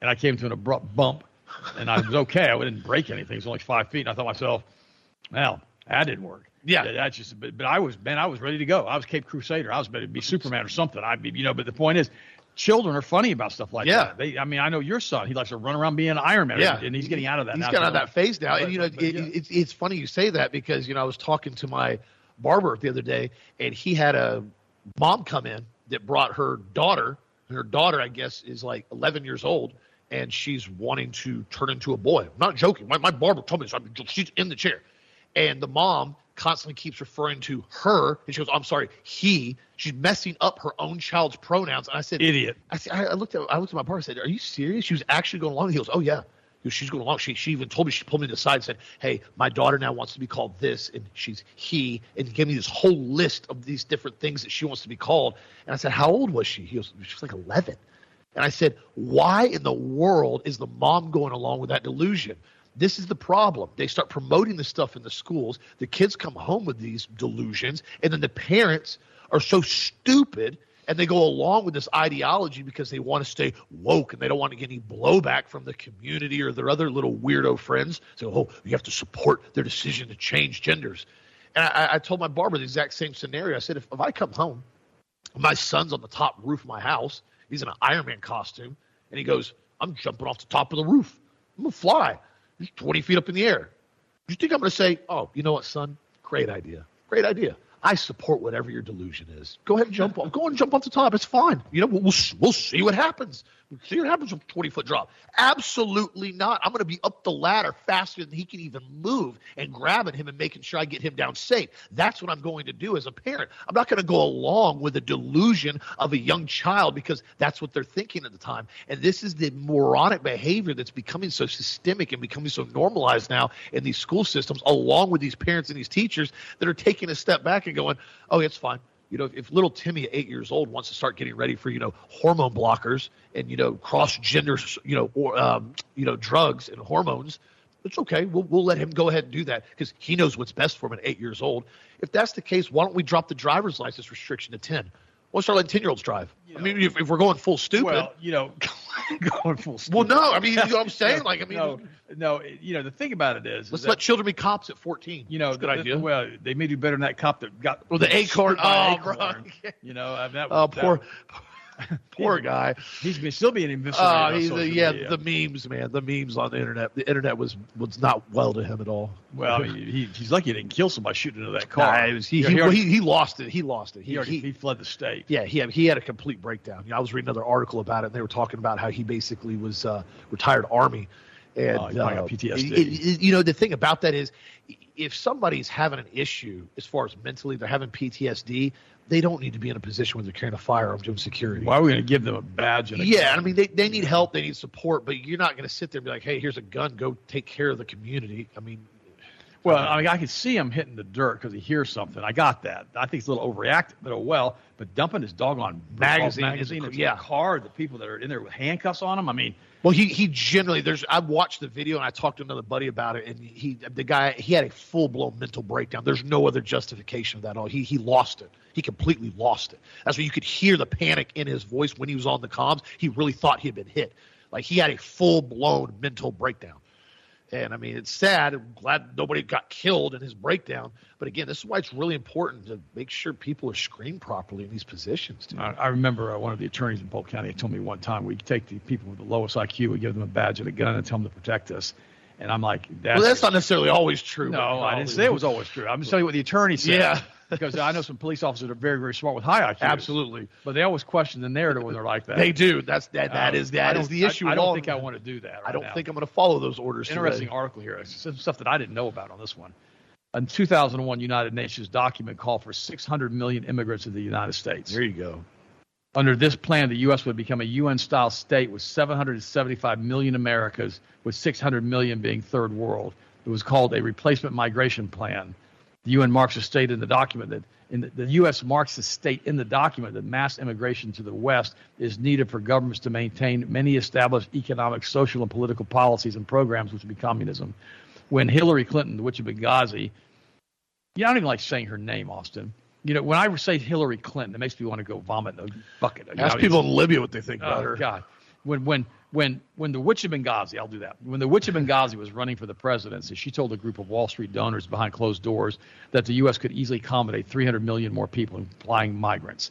[0.00, 1.24] and I came to an abrupt bump,
[1.76, 2.48] and I was okay.
[2.50, 3.34] I didn't break anything.
[3.34, 4.62] It was only five feet, and I thought to myself,
[5.32, 6.44] well, that didn't work.
[6.64, 6.84] Yeah.
[6.84, 7.38] That- that's just.
[7.40, 8.84] But, but I was, man, I was ready to go.
[8.86, 9.72] I was Cape Crusader.
[9.72, 11.02] I was ready to be Superman or something.
[11.02, 11.54] I'd be, you know.
[11.54, 12.10] But the point is,
[12.56, 14.04] children are funny about stuff like Yeah.
[14.04, 14.18] that.
[14.18, 15.28] They, I mean, I know your son.
[15.28, 16.60] He likes to run around being Iron Man.
[16.60, 16.78] Yeah.
[16.80, 17.54] and he's getting out of that.
[17.54, 17.70] He's now.
[17.70, 19.22] got out of that phase now, and you know, but- it, yeah.
[19.32, 21.98] it's it's funny you say that because you know I was talking to my
[22.40, 24.44] barber the other day, and he had a
[24.98, 27.18] mom come in that brought her daughter.
[27.48, 29.72] and Her daughter, I guess, is like 11 years old,
[30.10, 32.22] and she's wanting to turn into a boy.
[32.22, 32.88] I'm not joking.
[32.88, 33.74] My, my barber told me this.
[33.74, 34.82] I mean, she's in the chair,
[35.36, 39.92] and the mom constantly keeps referring to her, and she goes, "I'm sorry, he." She's
[39.92, 42.56] messing up her own child's pronouns, and I said, Idiot.
[42.70, 43.96] I, said, I I looked at I looked at my partner.
[43.96, 45.70] and said, "Are you serious?" She was actually going along.
[45.70, 46.22] He goes, "Oh yeah."
[46.68, 47.16] Goes, She's going along.
[47.16, 49.48] She she even told me she pulled me to the side and said, "Hey, my
[49.48, 52.98] daughter now wants to be called this, and she's he," and gave me this whole
[52.98, 55.34] list of these different things that she wants to be called.
[55.66, 57.74] And I said, "How old was she?" He goes, "She was like 11."
[58.34, 62.36] And I said, "Why in the world is the mom going along with that delusion?"
[62.76, 63.70] This is the problem.
[63.76, 65.58] They start promoting this stuff in the schools.
[65.78, 68.98] The kids come home with these delusions, and then the parents
[69.32, 73.52] are so stupid and they go along with this ideology because they want to stay
[73.70, 76.90] woke and they don't want to get any blowback from the community or their other
[76.90, 78.00] little weirdo friends.
[78.16, 81.06] So, oh, you have to support their decision to change genders.
[81.54, 83.54] And I, I told my barber the exact same scenario.
[83.54, 84.64] I said, if, if I come home,
[85.36, 87.20] my son's on the top roof of my house,
[87.50, 88.74] he's in an Iron Man costume,
[89.10, 91.20] and he goes, I'm jumping off the top of the roof.
[91.58, 92.18] I'm going to fly.
[92.58, 93.70] He's 20 feet up in the air.
[94.26, 95.98] You think I'm going to say, oh, you know what, son?
[96.22, 96.86] Great idea.
[97.08, 97.56] Great idea.
[97.82, 99.58] I support whatever your delusion is.
[99.64, 100.32] Go ahead and jump off.
[100.32, 101.14] Go and jump off the top.
[101.14, 101.62] It's fine.
[101.70, 103.44] You know, we'll, we'll, see what happens.
[103.70, 105.10] We'll see what happens with a 20 foot drop.
[105.36, 106.60] Absolutely not.
[106.64, 110.14] I'm going to be up the ladder faster than he can even move and grabbing
[110.14, 111.68] him and making sure I get him down safe.
[111.92, 113.50] That's what I'm going to do as a parent.
[113.68, 117.60] I'm not going to go along with the delusion of a young child because that's
[117.60, 118.68] what they're thinking at the time.
[118.88, 123.50] And this is the moronic behavior that's becoming so systemic and becoming so normalized now
[123.72, 127.14] in these school systems, along with these parents and these teachers that are taking a
[127.14, 127.96] step back and going,
[128.30, 128.78] oh, it's fine.
[129.10, 131.70] You know, if, if little Timmy eight years old wants to start getting ready for,
[131.70, 136.16] you know, hormone blockers and, you know, cross gender, you know, or, um, you know,
[136.16, 137.38] drugs and hormones,
[137.84, 138.26] it's okay.
[138.26, 140.86] We'll, we'll let him go ahead and do that because he knows what's best for
[140.86, 141.64] him at eight years old.
[142.00, 144.90] If that's the case, why don't we drop the driver's license restriction to 10?
[145.32, 146.34] We'll start letting 10 year olds drive.
[146.56, 148.52] I mean, if, if we're going full stupid, Well, you know,
[149.42, 149.78] going full.
[149.92, 151.22] Well, no, I mean, you know what I'm saying?
[151.22, 151.80] Like, I mean, no,
[152.16, 154.70] no, you know, the thing about it is, let's is let that, children be cops
[154.70, 155.26] at 14.
[155.28, 155.98] you know, That's a good the- idea.
[155.98, 158.56] Well, they may do better than that cop that got Well, the acorn.
[158.56, 159.52] shoot by an Oh, acorn.
[159.82, 161.06] You know, I mean, that Oh, was, that poor, was-
[162.10, 162.74] poor guy.
[163.00, 164.52] He's been, still being investigated.
[164.52, 165.16] Uh, yeah, media.
[165.16, 166.94] the memes, man, the memes on the internet.
[166.94, 169.10] The internet was was not well to him at all.
[169.34, 172.06] well, he, he's lucky he didn't kill somebody shooting into that car.
[172.06, 173.48] Nah, was, he, he, he, already, he, lost it.
[173.48, 174.02] He lost it.
[174.02, 175.24] he, He, already- he fled the state.
[175.28, 176.82] yeah, he had, he had a complete breakdown.
[176.84, 178.90] You know, I was reading another article about it, and they were talking about how
[178.90, 181.08] he basically was uh, retired army,
[181.58, 182.72] and Oh, uh, PTSD.
[182.72, 184.32] it- it- you know, the thing about that is,
[184.96, 188.72] if somebody's having an issue as far as mentally, they're having PTSD,
[189.08, 191.64] they don't need to be in a position where they're carrying a firearm doing security.
[191.64, 192.92] Why are we going to give them a badge?
[192.92, 193.38] And a Yeah, gun?
[193.38, 195.90] I mean they, they need help, they need support, but you're not going to sit
[195.90, 198.48] there and be like, hey, here's a gun, go take care of the community.
[198.56, 198.84] I mean,
[199.64, 202.22] Well, I mean, I could see him hitting the dirt because he hears something.
[202.22, 202.86] I got that.
[202.94, 204.56] I think he's a little overreactive, but oh well.
[204.78, 207.16] But dumping his doggone Magazine is- magazine into yeah.
[207.16, 209.28] car, the people that are in there with handcuffs on them.
[209.28, 212.42] I mean, well, he he generally there's I watched the video and I talked to
[212.42, 216.02] another buddy about it, and he the guy he had a full blown mental breakdown.
[216.04, 217.66] There's no other justification of that at all.
[217.66, 218.50] He he lost it.
[218.72, 219.80] He completely lost it.
[220.04, 222.48] That's why you could hear the panic in his voice when he was on the
[222.48, 222.82] comms.
[222.98, 224.12] He really thought he had been hit.
[224.50, 226.76] Like he had a full blown mental breakdown.
[227.50, 228.54] And I mean, it's sad.
[228.54, 230.92] I'm glad nobody got killed in his breakdown.
[231.18, 234.64] But again, this is why it's really important to make sure people are screened properly
[234.64, 235.46] in these positions.
[235.46, 235.58] Dude.
[235.58, 238.24] I, I remember uh, one of the attorneys in Polk County told me one time
[238.24, 240.72] we take the people with the lowest IQ, we give them a badge and a
[240.72, 241.94] gun, and tell them to protect us.
[242.38, 244.50] And I'm like, that's, well, that's not necessarily always true.
[244.50, 245.88] No, I didn't say it was always true.
[245.88, 247.00] I'm just telling you what the attorney said.
[247.00, 247.20] Yeah.
[247.50, 249.80] Because I know some police officers are very, very smart with high IQ.
[249.80, 252.36] Absolutely, But they always question the narrative when they're like that.
[252.36, 252.82] they do.
[252.82, 253.32] That's that.
[253.32, 254.48] That Um, is that is the issue.
[254.48, 255.62] I, I don't all think I want to do that.
[255.66, 255.94] I don't now.
[255.94, 257.08] think I'm going to follow those orders.
[257.10, 257.56] Interesting Today.
[257.56, 258.00] article here.
[258.04, 259.72] Some stuff that I didn't know about on this one.
[260.34, 264.92] A 2001 United Nations document called for 600 million immigrants to the United States.
[264.92, 265.42] There you go.
[266.14, 267.24] Under this plan, the U.S.
[267.24, 273.14] would become a UN-style state with 775 million Americas, with 600 million being third world.
[273.46, 275.54] It was called a replacement migration plan.
[276.08, 278.64] The UN marks a state in the document that in the, the U.S.
[278.64, 282.60] marks a state in the document that mass immigration to the West is needed for
[282.60, 287.14] governments to maintain many established economic, social, and political policies and programs, which would be
[287.14, 287.74] communism.
[288.30, 290.10] When Hillary Clinton, the witch of Benghazi,
[291.14, 292.72] yeah, I don't even like saying her name, Austin.
[293.04, 295.68] You know, when I say Hillary Clinton, it makes me want to go vomit in
[295.68, 295.68] a
[296.00, 296.26] bucket.
[296.34, 297.96] You Ask know, people in Libya what they think about Oh her.
[297.96, 298.24] God!
[298.64, 301.16] When when when when the witch of Benghazi, I'll do that.
[301.22, 304.08] When the witch of Benghazi was running for the presidency, she told a group of
[304.08, 305.78] Wall Street donors behind closed doors
[306.12, 306.58] that the U.S.
[306.58, 309.70] could easily accommodate 300 million more people, flying migrants.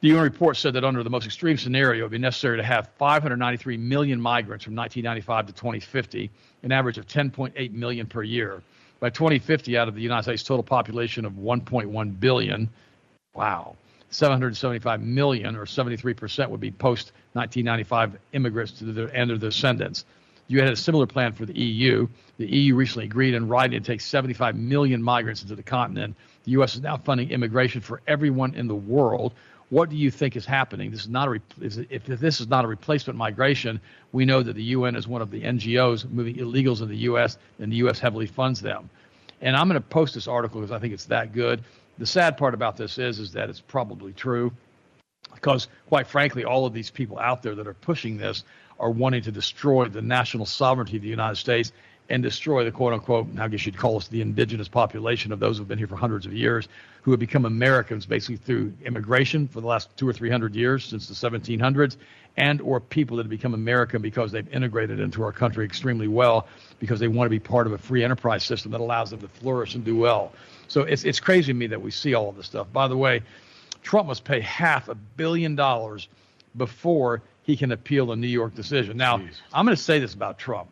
[0.00, 2.62] The UN report said that under the most extreme scenario, it would be necessary to
[2.62, 6.30] have 593 million migrants from 1995 to 2050,
[6.62, 8.62] an average of 10.8 million per year.
[9.00, 12.70] By 2050, out of the United States total population of 1.1 billion,
[13.34, 13.76] wow,
[14.10, 20.04] 775 million or 73% would be post 1995 immigrants to the, and their descendants.
[20.48, 22.08] You had a similar plan for the EU.
[22.38, 26.16] The EU recently agreed in writing to take 75 million migrants into the continent.
[26.44, 26.74] The U.S.
[26.74, 29.32] is now funding immigration for everyone in the world.
[29.68, 30.90] What do you think is happening?
[30.90, 33.80] This is not a if this is not a replacement migration.
[34.10, 37.38] We know that the UN is one of the NGOs moving illegals in the U.S.
[37.60, 38.00] and the U.S.
[38.00, 38.90] heavily funds them.
[39.40, 41.62] And I'm going to post this article because I think it's that good.
[42.00, 44.50] The sad part about this is is that it's probably true
[45.34, 48.42] because quite frankly all of these people out there that are pushing this
[48.78, 51.72] are wanting to destroy the national sovereignty of the United States
[52.08, 55.58] and destroy the quote unquote, I guess you'd call us the indigenous population of those
[55.58, 56.68] who've been here for hundreds of years,
[57.02, 60.86] who have become Americans basically through immigration for the last two or three hundred years
[60.86, 61.98] since the 1700s,
[62.38, 66.46] and or people that have become American because they've integrated into our country extremely well
[66.78, 69.28] because they want to be part of a free enterprise system that allows them to
[69.28, 70.32] flourish and do well.
[70.70, 72.72] So it's it's crazy to me that we see all of this stuff.
[72.72, 73.22] By the way,
[73.82, 76.08] Trump must pay half a billion dollars
[76.56, 78.96] before he can appeal the New York decision.
[78.96, 79.40] Now, Jeez.
[79.52, 80.70] I'm going to say this about Trump.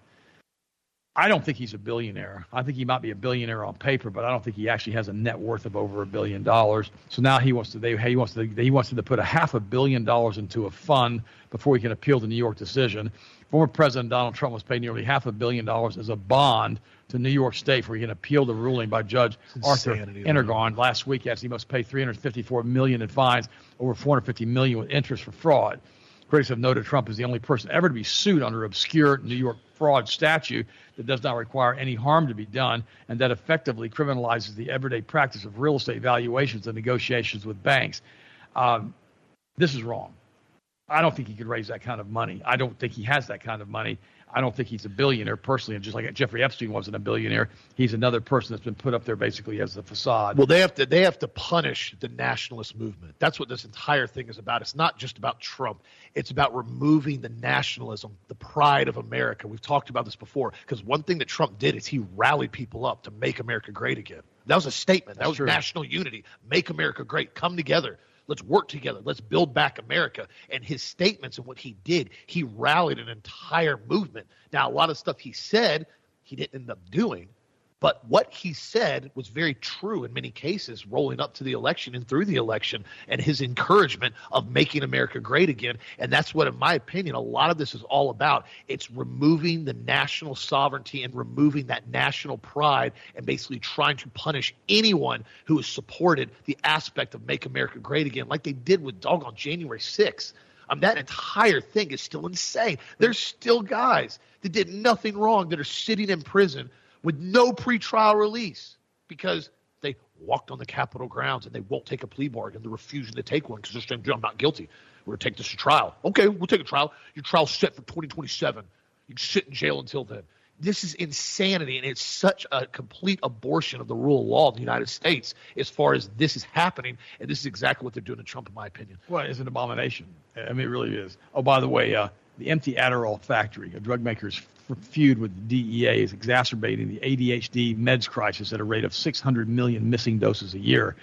[1.16, 2.46] I don't think he's a billionaire.
[2.52, 4.92] I think he might be a billionaire on paper, but I don't think he actually
[4.92, 6.92] has a net worth of over a billion dollars.
[7.08, 9.54] So now he wants to they, he wants to he wants to put a half
[9.54, 13.10] a billion dollars into a fund before he can appeal the New York decision.
[13.50, 17.18] Former President Donald Trump was paid nearly half a billion dollars as a bond to
[17.18, 21.26] New York State where he can appeal the ruling by Judge Arthur Engoron last week
[21.26, 23.48] as he must pay 354 million in fines,
[23.80, 25.80] over 450 million with interest for fraud.
[26.28, 29.34] Critics have noted Trump is the only person ever to be sued under obscure New
[29.34, 30.66] York fraud statute
[30.98, 35.00] that does not require any harm to be done and that effectively criminalizes the everyday
[35.00, 38.02] practice of real estate valuations and negotiations with banks.
[38.54, 38.92] Um,
[39.56, 40.12] this is wrong.
[40.88, 42.40] I don't think he could raise that kind of money.
[42.44, 43.98] I don't think he has that kind of money.
[44.32, 45.76] I don't think he's a billionaire personally.
[45.76, 49.04] And just like Jeffrey Epstein wasn't a billionaire, he's another person that's been put up
[49.04, 50.36] there basically as the facade.
[50.36, 53.14] Well, they have to they have to punish the nationalist movement.
[53.18, 54.62] That's what this entire thing is about.
[54.62, 55.82] It's not just about Trump.
[56.14, 59.48] It's about removing the nationalism, the pride of America.
[59.48, 62.86] We've talked about this before because one thing that Trump did is he rallied people
[62.86, 64.22] up to make America great again.
[64.46, 65.18] That was a statement.
[65.18, 65.46] That was true.
[65.46, 66.24] national unity.
[66.48, 67.34] Make America great.
[67.34, 67.98] Come together.
[68.28, 69.00] Let's work together.
[69.02, 70.28] Let's build back America.
[70.50, 74.26] And his statements and what he did, he rallied an entire movement.
[74.52, 75.86] Now, a lot of stuff he said,
[76.22, 77.28] he didn't end up doing.
[77.80, 81.94] But what he said was very true in many cases, rolling up to the election
[81.94, 85.78] and through the election, and his encouragement of making America great again.
[85.98, 88.46] And that's what, in my opinion, a lot of this is all about.
[88.66, 94.54] It's removing the national sovereignty and removing that national pride and basically trying to punish
[94.68, 99.00] anyone who has supported the aspect of make America great again, like they did with
[99.00, 100.32] doggone January 6th.
[100.70, 102.78] Um, that entire thing is still insane.
[102.98, 106.70] There's still guys that did nothing wrong that are sitting in prison
[107.02, 112.02] with no pretrial release because they walked on the Capitol grounds and they won't take
[112.02, 112.62] a plea bargain.
[112.62, 114.68] They're refusing to take one because they're saying, I'm not guilty.
[115.04, 115.94] We're going to take this to trial.
[116.04, 116.92] Okay, we'll take a trial.
[117.14, 118.64] Your trial's set for 2027.
[119.08, 120.22] You sit in jail until then.
[120.60, 124.56] This is insanity, and it's such a complete abortion of the rule of law in
[124.56, 126.98] the United States as far as this is happening.
[127.20, 128.98] And this is exactly what they're doing to Trump, in my opinion.
[129.08, 130.06] Well, it's an abomination.
[130.36, 131.16] I mean, it really is.
[131.32, 132.08] Oh, by the way, uh,
[132.38, 134.40] the empty Adderall factory, a drug maker's
[134.76, 139.48] feud with the DEA, is exacerbating the ADHD meds crisis at a rate of 600
[139.48, 140.94] million missing doses a year.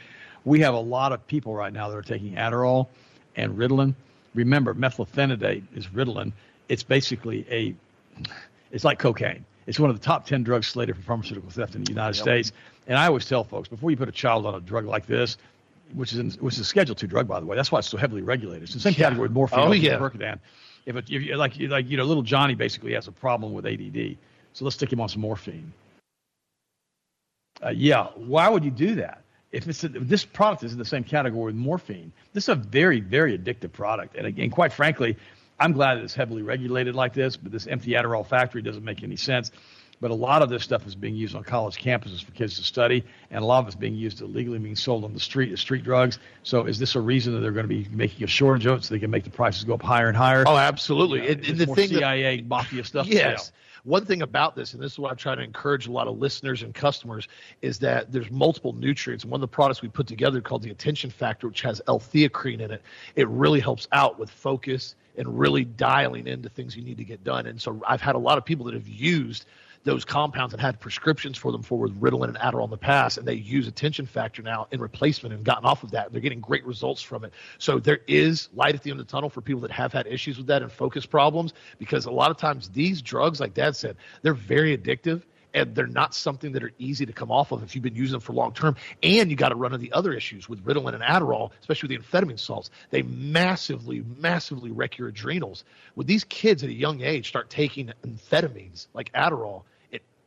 [0.44, 2.88] We have a lot of people right now that are taking Adderall
[3.36, 3.96] and Ritalin.
[4.36, 6.32] Remember, methylphenidate is Ritalin.
[6.70, 7.74] It's basically a,
[8.72, 9.46] it's like cocaine.
[9.68, 12.24] It's one of the top 10 drugs slated for pharmaceutical theft in the United Yep.
[12.24, 12.52] States.
[12.88, 15.38] And I always tell folks before you put a child on a drug like this,
[15.94, 17.56] which is in, which is a Schedule Two drug, by the way.
[17.56, 18.64] That's why it's so heavily regulated.
[18.64, 19.06] It's the same Yeah.
[19.06, 19.98] category with morphine Oh, and yeah.
[19.98, 20.40] Percodan.
[20.86, 23.54] If it, if you like, you- like you know, little Johnny basically has a problem
[23.54, 24.18] with ADD,
[24.54, 25.72] so let's stick him on some morphine.
[27.64, 29.22] Uh, yeah, why would you do that?
[29.52, 32.56] If it's a, this product is in the same category with morphine, this is a
[32.56, 34.16] very, very addictive product.
[34.18, 35.18] And again, quite frankly,
[35.60, 37.38] I'm glad it's heavily regulated like this.
[37.38, 39.52] But this empty Adderall factory doesn't make any sense.
[40.06, 42.64] But a lot of this stuff is being used on college campuses for kids to
[42.64, 45.60] study, and a lot of it's being used illegally, being sold on the street as
[45.60, 46.20] street drugs.
[46.44, 48.84] So, is this a reason that they're going to be making a shortage of it
[48.84, 50.44] so they can make the prices go up higher and higher?
[50.46, 51.28] Oh, absolutely.
[51.28, 53.08] You know, the more thing that, CIA mafia stuff.
[53.08, 53.52] Yes.
[53.84, 56.20] One thing about this, and this is what I try to encourage a lot of
[56.20, 57.28] listeners and customers,
[57.64, 59.26] is that there's multiple nutrients.
[59.26, 62.70] One of the products we put together called the Attention Factor, which has L-theacrine in
[62.70, 62.84] it,
[63.16, 67.24] it really helps out with focus and really dialing into things you need to get
[67.24, 67.48] done.
[67.48, 69.46] And so I've had a lot of people that have used
[69.86, 73.18] those compounds and had prescriptions for them for with Ritalin and Adderall in the past,
[73.18, 76.12] and they use attention factor now in replacement and gotten off of that.
[76.12, 77.32] They're getting great results from it.
[77.60, 80.08] So there is light at the end of the tunnel for people that have had
[80.08, 83.76] issues with that and focus problems, because a lot of times these drugs, like Dad
[83.76, 85.22] said, they're very addictive.
[85.54, 88.12] And they're not something that are easy to come off of if you've been using
[88.12, 88.76] them for long term.
[89.02, 92.06] And you got to run into the other issues with Ritalin and Adderall, especially with
[92.12, 92.72] the amphetamine salts.
[92.90, 95.64] They massively, massively wreck your adrenals.
[95.96, 99.64] With these kids at a young age start taking amphetamines like Adderall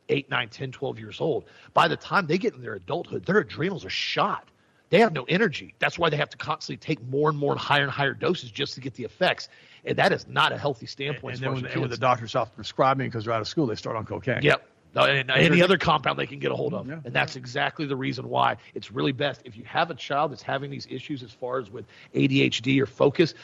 [0.09, 3.37] 8, 9, 10, 12 years old, by the time they get in their adulthood, their
[3.37, 4.49] adrenals are shot.
[4.89, 5.75] They have no energy.
[5.77, 8.49] That's why they have to constantly take more and more and higher and higher doses
[8.49, 9.47] just to get the effects.
[9.85, 11.35] And that is not a healthy standpoint.
[11.35, 13.47] And as then when, and when the doctors doctor stops prescribing because they're out of
[13.47, 14.41] school, they start on cocaine.
[14.41, 14.65] Yep.
[14.95, 16.81] No, and any other compound they can get a hold of.
[16.81, 16.91] Mm-hmm.
[16.91, 17.01] Yeah.
[17.05, 19.41] And that's exactly the reason why it's really best.
[19.45, 22.87] If you have a child that's having these issues as far as with ADHD or
[22.87, 23.35] focus,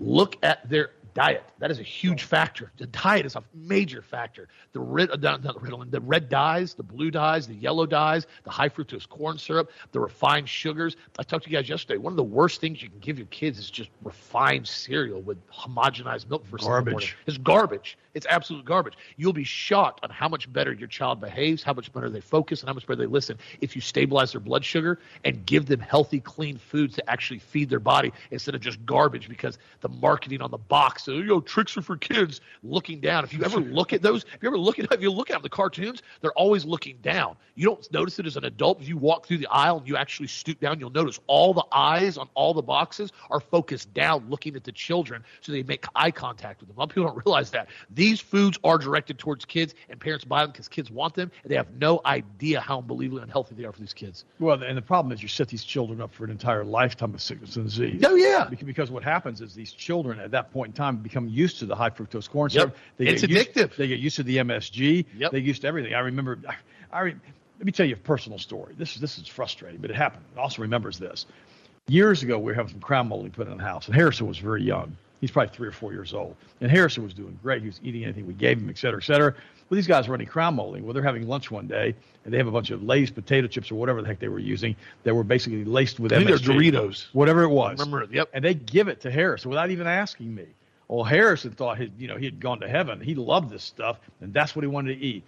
[0.00, 1.44] look at their diet.
[1.60, 2.72] That is a huge factor.
[2.76, 4.48] The diet is a major factor.
[4.72, 8.26] The red, uh, not, not Ritalin, the red dyes, the blue dyes, the yellow dyes,
[8.42, 10.96] the high fructose corn syrup, the refined sugars.
[11.18, 11.98] I talked to you guys yesterday.
[11.98, 15.38] One of the worst things you can give your kids is just refined cereal with
[15.48, 17.16] homogenized milk for Garbage.
[17.26, 17.96] It's garbage.
[18.14, 18.94] It's absolute garbage.
[19.16, 22.60] You'll be shocked on how much better your child behaves, how much better they focus,
[22.60, 25.80] and how much better they listen if you stabilize their blood sugar and give them
[25.80, 30.40] healthy, clean foods to actually feed their body instead of just garbage because the marketing
[30.40, 33.24] on the box, so, you know, tricks are for kids looking down.
[33.24, 35.42] If you ever look at those, if you ever look at if you look at
[35.42, 37.36] the cartoons, they're always looking down.
[37.56, 38.80] You don't notice it as an adult.
[38.80, 41.66] If you walk through the aisle and you actually stoop down, you'll notice all the
[41.72, 45.84] eyes on all the boxes are focused down looking at the children so they make
[45.94, 46.78] eye contact with them.
[46.78, 47.68] A lot of people don't realize that.
[47.90, 51.52] These foods are directed towards kids and parents buy them because kids want them and
[51.52, 54.24] they have no idea how unbelievably unhealthy they are for these kids.
[54.38, 57.20] Well, and the problem is you set these children up for an entire lifetime of
[57.20, 58.02] sickness and disease.
[58.06, 58.48] Oh, yeah.
[58.48, 61.74] Because what happens is these children at that point in time become used to the
[61.74, 62.60] high fructose corn Yep.
[62.60, 62.76] syrup.
[62.96, 63.76] They It's get used- addictive.
[63.76, 65.04] they get used to the MSG.
[65.18, 65.32] Yep.
[65.32, 65.94] They get used to everything.
[65.94, 66.38] I remember.
[66.48, 66.54] I,
[66.92, 67.16] I re-
[67.58, 68.74] let me tell you a personal story.
[68.78, 70.24] This is this is frustrating, but it happened.
[70.36, 71.26] I also remembers this.
[71.86, 74.38] Years ago, we were having some crown molding put in the house, and Harrison was
[74.38, 74.96] very young.
[75.20, 76.34] He's probably three or four years old.
[76.60, 77.62] And Harrison was doing great.
[77.62, 79.32] He was eating anything we gave him, et cetera, et cetera.
[79.70, 80.84] Well, these guys are running crown molding.
[80.84, 83.70] Well, they're having lunch one day, and they have a bunch of Lay's potato chips
[83.70, 86.26] or whatever the heck they were using that were basically laced with I MSG.
[86.26, 87.06] they're Doritos.
[87.12, 87.78] Whatever it was.
[87.78, 88.12] Remember it?
[88.12, 88.30] Yep.
[88.34, 90.44] And they give it to Harrison without even asking me.
[90.88, 93.00] Well, Harrison thought he, you know, he had gone to heaven.
[93.00, 95.24] He loved this stuff, and that's what he wanted to eat.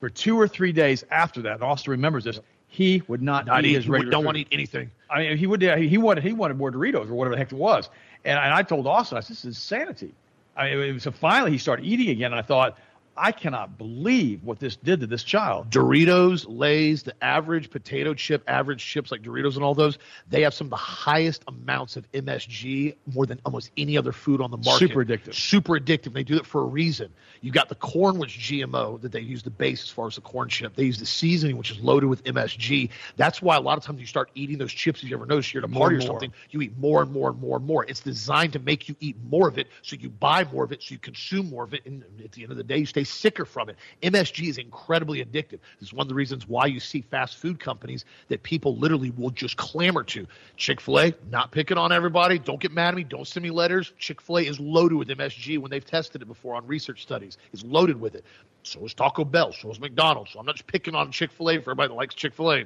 [0.00, 2.38] For two or three days after that, Austin remembers this,
[2.68, 4.26] he would not, Not eat eat, his regular don't food.
[4.26, 4.90] want to eat anything.
[5.10, 5.62] I mean, he would.
[5.62, 6.22] He wanted.
[6.22, 7.88] He wanted more Doritos or whatever the heck it was.
[8.24, 10.12] And, and I told Austin, I said, "This is insanity."
[10.56, 12.78] I mean, so finally he started eating again, and I thought,
[13.18, 15.70] I cannot believe what this did to this child.
[15.70, 19.98] Doritos, Lay's, the average potato chip, average chips like Doritos and all those,
[20.28, 24.40] they have some of the highest amounts of MSG, more than almost any other food
[24.40, 24.88] on the market.
[24.88, 25.34] Super addictive.
[25.34, 26.12] Super addictive.
[26.12, 27.12] They do it for a reason.
[27.40, 30.14] You got the corn, which is GMO, that they use the base as far as
[30.14, 30.74] the corn chip.
[30.74, 32.90] They use the seasoning, which is loaded with MSG.
[33.16, 35.52] That's why a lot of times you start eating those chips, if you ever notice,
[35.52, 37.84] you're at a party or something, you eat more and more and more and more.
[37.84, 40.82] It's designed to make you eat more of it, so you buy more of it,
[40.82, 43.04] so you consume more of it, and at the end of the day, you stay
[43.08, 43.76] sicker from it.
[44.02, 45.58] MSG is incredibly addictive.
[45.80, 49.30] It's one of the reasons why you see fast food companies that people literally will
[49.30, 50.26] just clamor to.
[50.56, 52.38] Chick Fil A, not picking on everybody.
[52.38, 53.04] Don't get mad at me.
[53.04, 53.92] Don't send me letters.
[53.98, 57.38] Chick Fil A is loaded with MSG when they've tested it before on research studies.
[57.52, 58.24] It's loaded with it.
[58.62, 59.52] So is Taco Bell.
[59.52, 60.32] So is McDonald's.
[60.32, 62.52] So I'm not just picking on Chick Fil A for everybody that likes Chick Fil
[62.52, 62.64] A.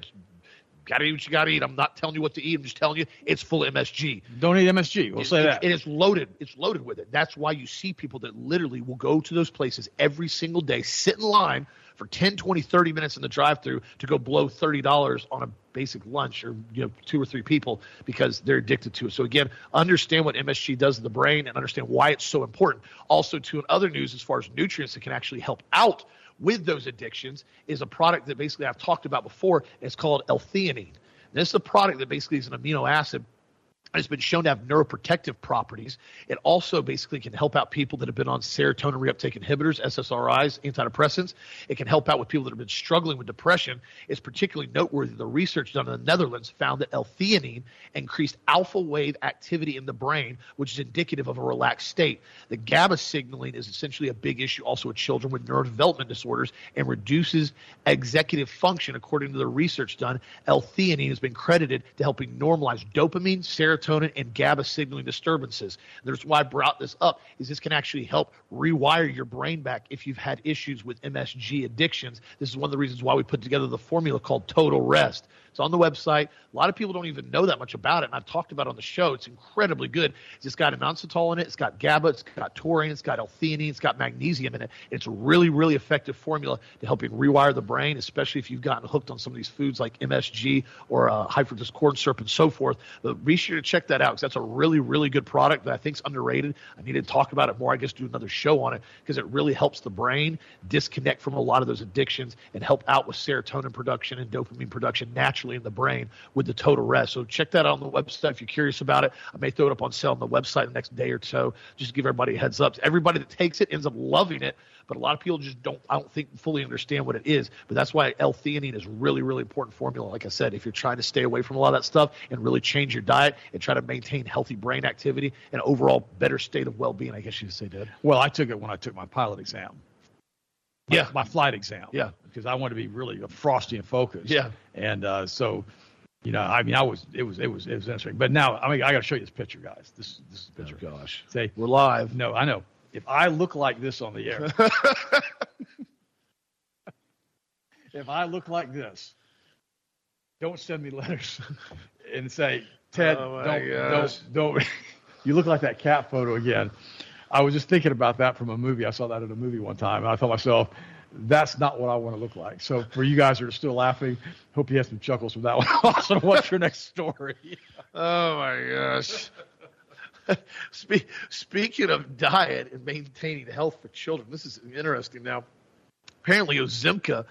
[0.85, 1.63] Gotta eat what you gotta eat.
[1.63, 2.57] I'm not telling you what to eat.
[2.57, 4.23] I'm just telling you it's full of MSG.
[4.41, 5.13] Don't eat MSG.
[5.13, 5.65] We'll say It- that.
[5.65, 6.29] And it's loaded.
[6.41, 7.09] It's loaded with it.
[7.11, 10.83] That's why you see people that literally will go to those places every single day,
[10.83, 11.67] sit in line
[11.97, 15.49] for 10, 20, 30 minutes in the drive through to go blow $30 on a
[15.73, 19.13] basic lunch or you know two or three people because they're addicted to it.
[19.13, 22.85] So again, understand what MSG does to the brain and understand why it's so important.
[23.09, 26.05] Also to in other news as far as nutrients that can actually help out
[26.43, 29.65] with those addictions is a product that basically I've talked about before.
[29.81, 30.93] It's called L-theanine.
[31.33, 33.25] This is a product that basically is an amino acid
[33.95, 35.99] it's been shown to have neuroprotective properties.
[36.29, 40.61] It also basically can help out people that have been on serotonin reuptake inhibitors, SSRIs,
[40.61, 41.35] antidepressants.
[41.69, 43.83] It can help out with people that have been struggling with depression.
[44.09, 45.15] It's particularly noteworthy.
[45.15, 47.63] The research done in the Netherlands found that L-theanine
[47.95, 52.23] increased alpha wave activity in the brain, which is indicative of a relaxed state.
[52.49, 56.89] The GABA signaling is essentially a big issue also with children with neurodevelopment disorders and
[56.89, 57.53] reduces
[57.87, 60.19] executive function, according to the research done.
[60.47, 65.79] L-theanine has been credited to helping normalize dopamine, serotonin, and GABA signaling disturbances.
[66.05, 69.87] There's why I brought this up is this can actually help rewire your brain back
[69.91, 72.21] if you've had issues with MSG addictions.
[72.39, 75.29] This is one of the reasons why we put together the formula called Total Rest.
[75.53, 76.29] It's on the website.
[76.53, 78.67] A lot of people don't even know that much about it, and I've talked about
[78.67, 79.13] it on the show.
[79.13, 80.15] It's incredibly good.
[80.43, 81.47] It's got inositol in it.
[81.47, 82.09] It's got GABA.
[82.09, 82.91] It's got taurine.
[82.91, 83.69] It's got L-theanine.
[83.69, 84.71] It's got magnesium in it.
[84.91, 88.63] It's a really, really effective formula to help you rewire the brain, especially if you've
[88.63, 92.21] gotten hooked on some of these foods like MSG or uh, high fructose corn syrup
[92.21, 92.79] and so forth.
[93.03, 95.75] But be sure to check that out because that's a really, really good product that
[95.75, 96.55] I think is underrated.
[96.79, 97.75] I need to talk about it more.
[97.75, 100.39] I guess do another show on it because it really helps the brain
[100.69, 104.71] disconnect from a lot of those addictions and help out with serotonin production and dopamine
[104.71, 107.13] production naturally in the brain with the total rest.
[107.13, 109.13] So check that out on the website if you're curious about it.
[109.35, 111.55] I may throw it up on sale on the website the next day or so,
[111.77, 112.79] just to give everybody a heads up.
[112.83, 115.81] Everybody that takes it ends up loving it, but a lot of people just don't,
[115.89, 117.51] I don't think, fully understand what it is.
[117.69, 120.09] But that's why L-theanine is really, really important formula.
[120.09, 122.13] Like I said, if you're trying to stay away from a lot of that stuff
[122.31, 126.39] and really change your diet and try to maintain healthy brain activity and overall better
[126.39, 127.89] state of well-being, I guess you could say, Dad.
[128.03, 129.81] well, I took it when I took my pilot exam.
[130.93, 131.09] Yeah.
[131.15, 131.87] my flight exam.
[131.93, 132.11] Yeah.
[132.25, 134.31] because I wanted to be really frosty and focused.
[134.31, 134.51] Yeah.
[134.75, 135.65] and uh, so,
[136.25, 138.17] you know, I mean, I was it was it was it was interesting.
[138.17, 139.93] But now, I mean, I got to show you this picture, guys.
[139.97, 140.77] This this is picture.
[140.77, 141.25] gosh.
[141.29, 142.15] Say, We're live.
[142.15, 142.63] no, I know.
[142.93, 144.53] If I look like this on the air,
[147.93, 149.15] if I look like this,
[150.41, 151.41] don't send me letters
[152.15, 154.65] and say, Ted, Oh, don't, don't, don't.
[155.25, 156.71] you look like that cat photo again.
[157.33, 158.85] I was just thinking about that from a movie.
[158.85, 160.69] I saw that in a movie one time, and I thought myself,
[161.13, 162.61] that's not what I want to look like.
[162.61, 164.19] So for you guys that are still laughing,
[164.55, 165.67] hope you have some chuckles from that one.
[165.83, 167.35] also, what's your next story?
[167.95, 169.31] Oh my gosh.
[170.71, 175.23] Spe- speaking of diet and maintaining health for children, this is interesting.
[175.23, 175.45] Now,
[176.23, 177.25] apparently, Ozemka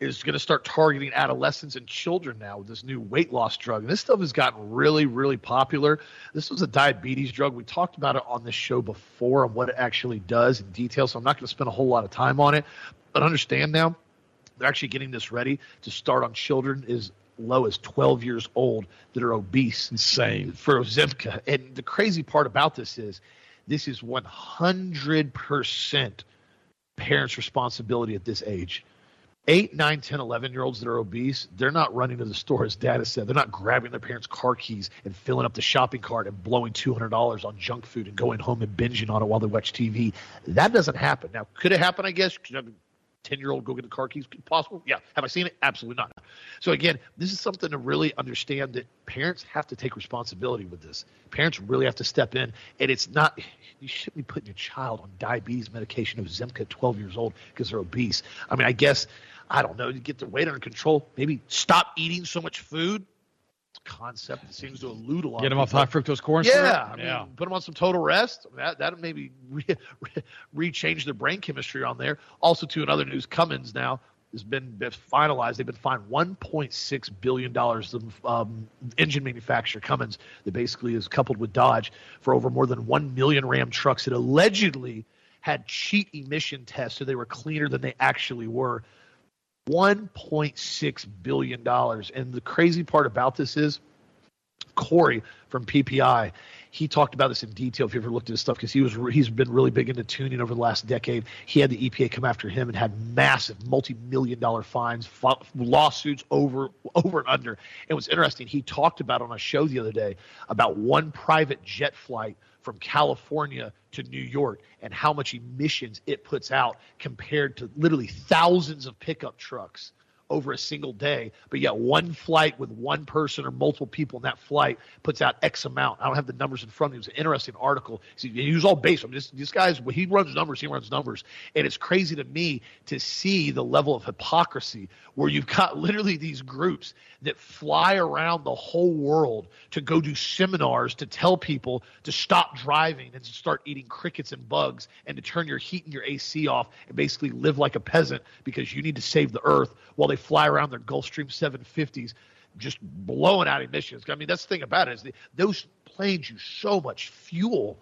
[0.00, 3.82] is going to start targeting adolescents and children now with this new weight loss drug.
[3.82, 6.00] And this stuff has gotten really, really popular.
[6.32, 7.54] This was a diabetes drug.
[7.54, 11.06] We talked about it on this show before and what it actually does in detail.
[11.06, 12.64] So I'm not going to spend a whole lot of time on it.
[13.12, 13.96] But understand now,
[14.58, 18.86] they're actually getting this ready to start on children as low as 12 years old
[19.12, 20.52] that are obese Insane.
[20.52, 21.40] for Ozemka.
[21.46, 23.20] And the crazy part about this is
[23.66, 26.12] this is 100%
[26.96, 28.84] parents' responsibility at this age.
[29.46, 32.64] Eight, nine, 10, 11 year olds that are obese, they're not running to the store,
[32.64, 33.26] as dad has said.
[33.26, 36.72] They're not grabbing their parents' car keys and filling up the shopping cart and blowing
[36.72, 40.12] $200 on junk food and going home and binging on it while they watch TV.
[40.46, 41.30] That doesn't happen.
[41.34, 42.06] Now, could it happen?
[42.06, 42.38] I guess.
[42.38, 42.64] could a
[43.24, 44.82] 10 year old go get the car keys possible?
[44.86, 44.98] Yeah.
[45.14, 45.56] Have I seen it?
[45.62, 46.12] Absolutely not.
[46.60, 50.82] So, again, this is something to really understand that parents have to take responsibility with
[50.82, 51.04] this.
[51.30, 52.52] Parents really have to step in.
[52.78, 53.38] And it's not,
[53.80, 57.80] you shouldn't be putting your child on diabetes medication at 12 years old because they're
[57.80, 58.22] obese.
[58.50, 59.06] I mean, I guess,
[59.50, 63.04] I don't know, to get their weight under control, maybe stop eating so much food
[63.84, 65.42] concept that seems to elude a lot.
[65.42, 66.90] Get them off high fructose corn yeah, syrup.
[66.92, 68.46] I mean, yeah, put them on some total rest.
[68.56, 69.64] That that maybe re,
[70.00, 70.22] re,
[70.52, 72.18] re-change their brain chemistry on there.
[72.40, 74.00] Also, too, in other news, Cummins now
[74.32, 74.76] has been
[75.12, 75.56] finalized.
[75.56, 77.94] They've been fined 1.6 billion dollars.
[77.94, 78.66] of um,
[78.98, 83.46] engine manufacturer Cummins that basically is coupled with Dodge for over more than one million
[83.46, 85.04] Ram trucks that allegedly
[85.40, 88.82] had cheat emission tests, so they were cleaner than they actually were.
[89.68, 91.68] $1.6 billion.
[91.68, 93.80] And the crazy part about this is
[94.74, 96.32] Kory from PPEI,
[96.70, 98.80] he talked about this in detail if you ever looked at his stuff because he
[98.80, 101.24] was he's been really big into tuning over the last decade.
[101.46, 105.08] He had the EPA come after him and had massive multi-million dollar fines,
[105.54, 107.58] lawsuits over over and under.
[107.88, 108.48] It was interesting.
[108.48, 110.16] He talked about on a show the other day
[110.48, 116.24] about one private jet flight from California to New York and how much emissions it
[116.24, 119.92] puts out compared to literally thousands of pickup trucks
[120.30, 121.32] over a single day.
[121.50, 125.36] But yet, one flight with one person or multiple people in that flight puts out
[125.42, 126.00] X amount.
[126.00, 126.96] I don't have the numbers in front of me.
[126.96, 128.02] It was an interesting article.
[128.16, 129.30] See, he was all based on this.
[129.30, 130.60] This guy's he runs numbers.
[130.60, 135.28] He runs numbers, and it's crazy to me to see the level of hypocrisy where
[135.28, 140.94] you've got literally these groups that fly around the whole world to go do seminars
[140.94, 145.22] to tell people to stop driving and to start eating crickets and bugs and to
[145.22, 148.82] turn your heat and your AC off and basically live like a peasant because you
[148.82, 152.14] need to save the earth while they fly around their Gulfstream 750s
[152.56, 154.04] just blowing out emissions.
[154.08, 157.78] I mean, that's the thing about it is the, those planes use so much fuel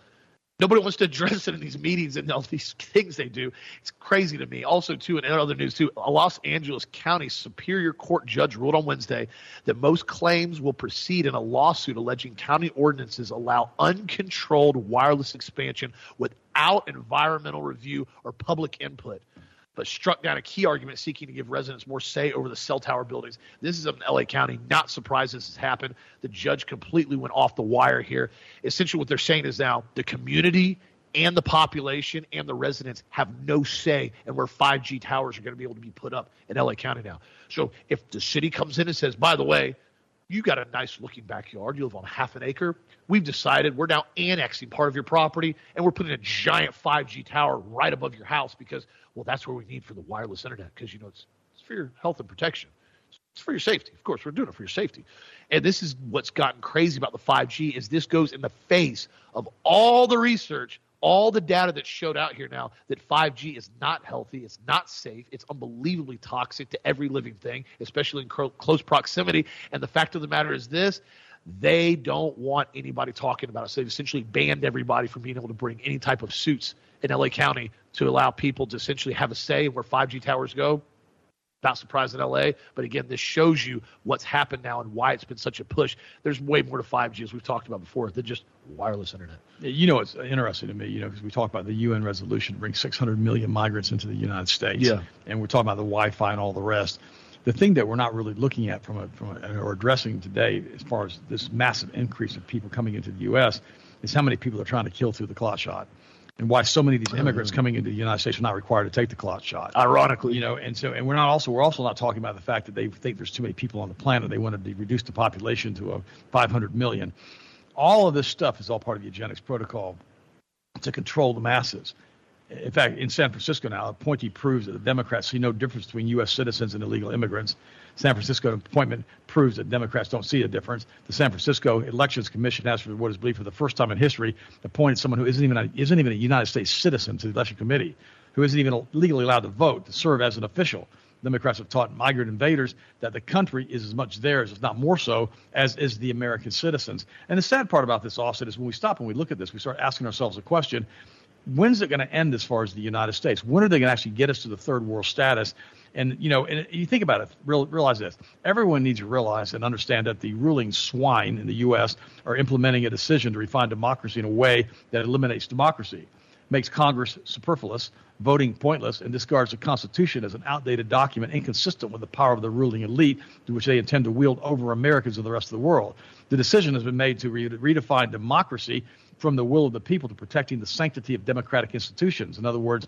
[0.62, 3.51] Nobody wants to address it in these meetings and all these things they do.
[3.80, 4.62] It's crazy to me.
[4.62, 8.85] Also, too, in other news, too, a Los Angeles County Superior Court judge ruled on
[8.85, 9.26] Wednesday
[9.64, 15.93] that most claims will proceed in a lawsuit alleging county ordinances allow uncontrolled wireless expansion
[16.18, 19.20] without environmental review or public input
[19.75, 22.79] but struck down a key argument seeking to give residents more say over the cell
[22.79, 23.39] tower buildings.
[23.61, 24.59] This is up in LA County.
[24.68, 25.95] Not surprised this has happened.
[26.20, 28.31] The judge completely went off the wire here.
[28.64, 30.79] Essentially, what they're saying is now the community
[31.14, 35.53] and the population and the residents have no say in where 5G towers are going
[35.53, 37.20] to be able to be put up in LA County now.
[37.49, 39.75] So if the city comes in and says, by the way,
[40.33, 41.76] you got a nice looking backyard.
[41.76, 42.74] You live on half an acre.
[43.07, 47.26] We've decided we're now annexing part of your property and we're putting a giant 5G
[47.26, 50.74] tower right above your house because, well, that's where we need for the wireless internet
[50.74, 52.70] because, you know, it's, it's for your health and protection.
[53.35, 53.93] It's for your safety.
[53.95, 55.05] Of course, we're doing it for your safety.
[55.51, 59.09] And this is what's gotten crazy about the 5G is this goes in the face
[59.35, 63.69] of all the research all the data that showed out here now that 5G is
[63.81, 68.81] not healthy, it's not safe, it's unbelievably toxic to every living thing, especially in close
[68.81, 69.45] proximity.
[69.73, 71.03] And the fact of the matter is this
[71.61, 73.71] they don't want anybody talking about it.
[73.71, 77.11] So they've essentially banned everybody from being able to bring any type of suits in
[77.11, 80.81] LA County to allow people to essentially have a say where 5G towers go.
[81.63, 85.23] Not surprised in LA, but again, this shows you what's happened now and why it's
[85.23, 85.97] been such a push.
[86.25, 89.39] There's way more to 5G as we've talked about before than just wireless internet.
[89.61, 92.57] You know, it's interesting to me, you know, because we talk about the UN resolution
[92.57, 94.83] to bring 600 million migrants into the United States.
[94.83, 95.03] Yeah.
[95.27, 97.01] And we're talking about the Wi-Fi and all the rest.
[97.45, 100.65] The thing that we're not really looking at from a, from a, or addressing today,
[100.75, 103.61] as far as this massive increase of people coming into the U.S.,
[104.03, 105.87] is how many people are trying to kill through the clot shot
[106.39, 107.55] and why so many of these immigrants mm.
[107.55, 109.76] coming into the United States are not required to take the clot shot.
[109.76, 112.43] Ironically, you know, and so and we're not also we're also not talking about the
[112.43, 114.30] fact that they think there's too many people on the planet.
[114.30, 117.12] They wanted to reduce the population to a 500 million.
[117.74, 119.97] All of this stuff is all part of the eugenics protocol
[120.80, 121.95] to control the masses.
[122.51, 126.09] In fact, in San Francisco now, Pointy proves that the Democrats see no difference between
[126.09, 126.30] U.S.
[126.30, 127.57] citizens and illegal immigrants.
[127.97, 130.86] San Francisco appointment proves that Democrats don't see a difference.
[131.07, 133.99] The San Francisco Elections Commission has, for what is believed for the first time in
[133.99, 134.34] history,
[134.64, 137.57] appointed someone who isn't even a, isn't even a United States citizen to the election
[137.57, 137.97] committee,
[138.32, 140.88] who isn't even legally allowed to vote to serve as an official.
[141.22, 144.99] Democrats have taught migrant invaders that the country is as much theirs, if not more
[144.99, 147.07] so, as is the American citizens.
[147.28, 149.38] And the sad part about this, Austin, is when we stop and we look at
[149.38, 150.86] this, we start asking ourselves a question
[151.47, 153.45] when's it going to end as far as the United States?
[153.45, 155.55] When are they going to actually get us to the third world status?
[155.95, 159.55] And you know, and you think about it, real, realize this: everyone needs to realize
[159.55, 161.97] and understand that the ruling swine in the U.S.
[162.24, 166.07] are implementing a decision to refine democracy in a way that eliminates democracy.
[166.51, 167.90] makes Congress superfluous,
[168.20, 172.43] voting pointless, and discards the Constitution as an outdated document inconsistent with the power of
[172.43, 175.59] the ruling elite to which they intend to wield over Americans and the rest of
[175.59, 175.95] the world.
[176.28, 178.84] The decision has been made to re- redefine democracy
[179.18, 182.38] from the will of the people to protecting the sanctity of democratic institutions.
[182.38, 182.86] In other words,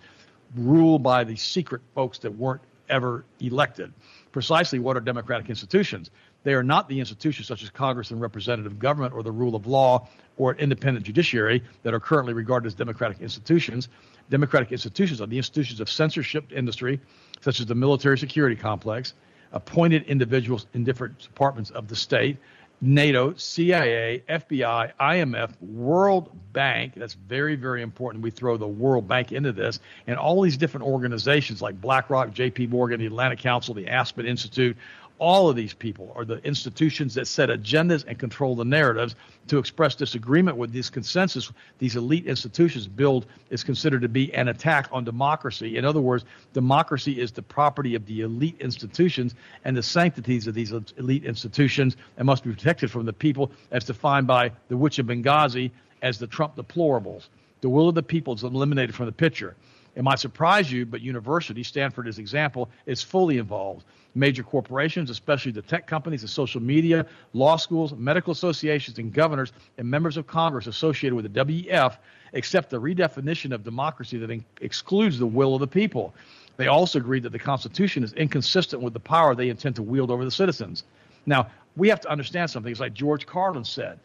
[0.56, 3.92] rule by the secret folks that weren't ever elected.
[4.32, 6.10] Precisely what are democratic institutions?
[6.42, 9.66] They are not the institutions such as Congress and representative government or the rule of
[9.66, 13.88] law or an independent judiciary that are currently regarded as democratic institutions.
[14.30, 17.00] Democratic institutions are the institutions of censorship industry,
[17.40, 19.14] such as the military security complex,
[19.52, 22.36] appointed individuals in different departments of the state,
[22.84, 26.92] NATO, CIA, FBI, IMF, World Bank.
[26.94, 28.22] That's very, very important.
[28.22, 32.66] We throw the World Bank into this, and all these different organizations like BlackRock, J.P.
[32.66, 34.76] Morgan, the Atlantic Council, the Aspen Institute,
[35.18, 39.14] all of these people are the institutions that set agendas and control the narratives.
[39.48, 44.48] To express disagreement with this consensus, these elite institutions build is considered to be an
[44.48, 45.76] attack on democracy.
[45.76, 49.34] In other words, democracy is the property of the elite institutions
[49.64, 53.84] and the sanctities of these elite institutions and must be protected from the people as
[53.84, 55.70] defined by the Witch of Benghazi
[56.02, 57.28] as the Trump deplorables.
[57.60, 59.56] The will of the people is eliminated from the picture.
[59.94, 63.84] It might surprise you, but universities, Stanford as example, is fully involved.
[64.16, 69.52] Major corporations, especially the tech companies, the social media, law schools, medical associations, and governors
[69.78, 71.96] and members of Congress associated with the WEF
[72.32, 76.14] accept the redefinition of democracy that in- excludes the will of the people.
[76.56, 80.10] They also agree that the Constitution is inconsistent with the power they intend to wield
[80.10, 80.84] over the citizens.
[81.26, 82.70] Now, we have to understand something.
[82.70, 83.98] It's like George Carlin said.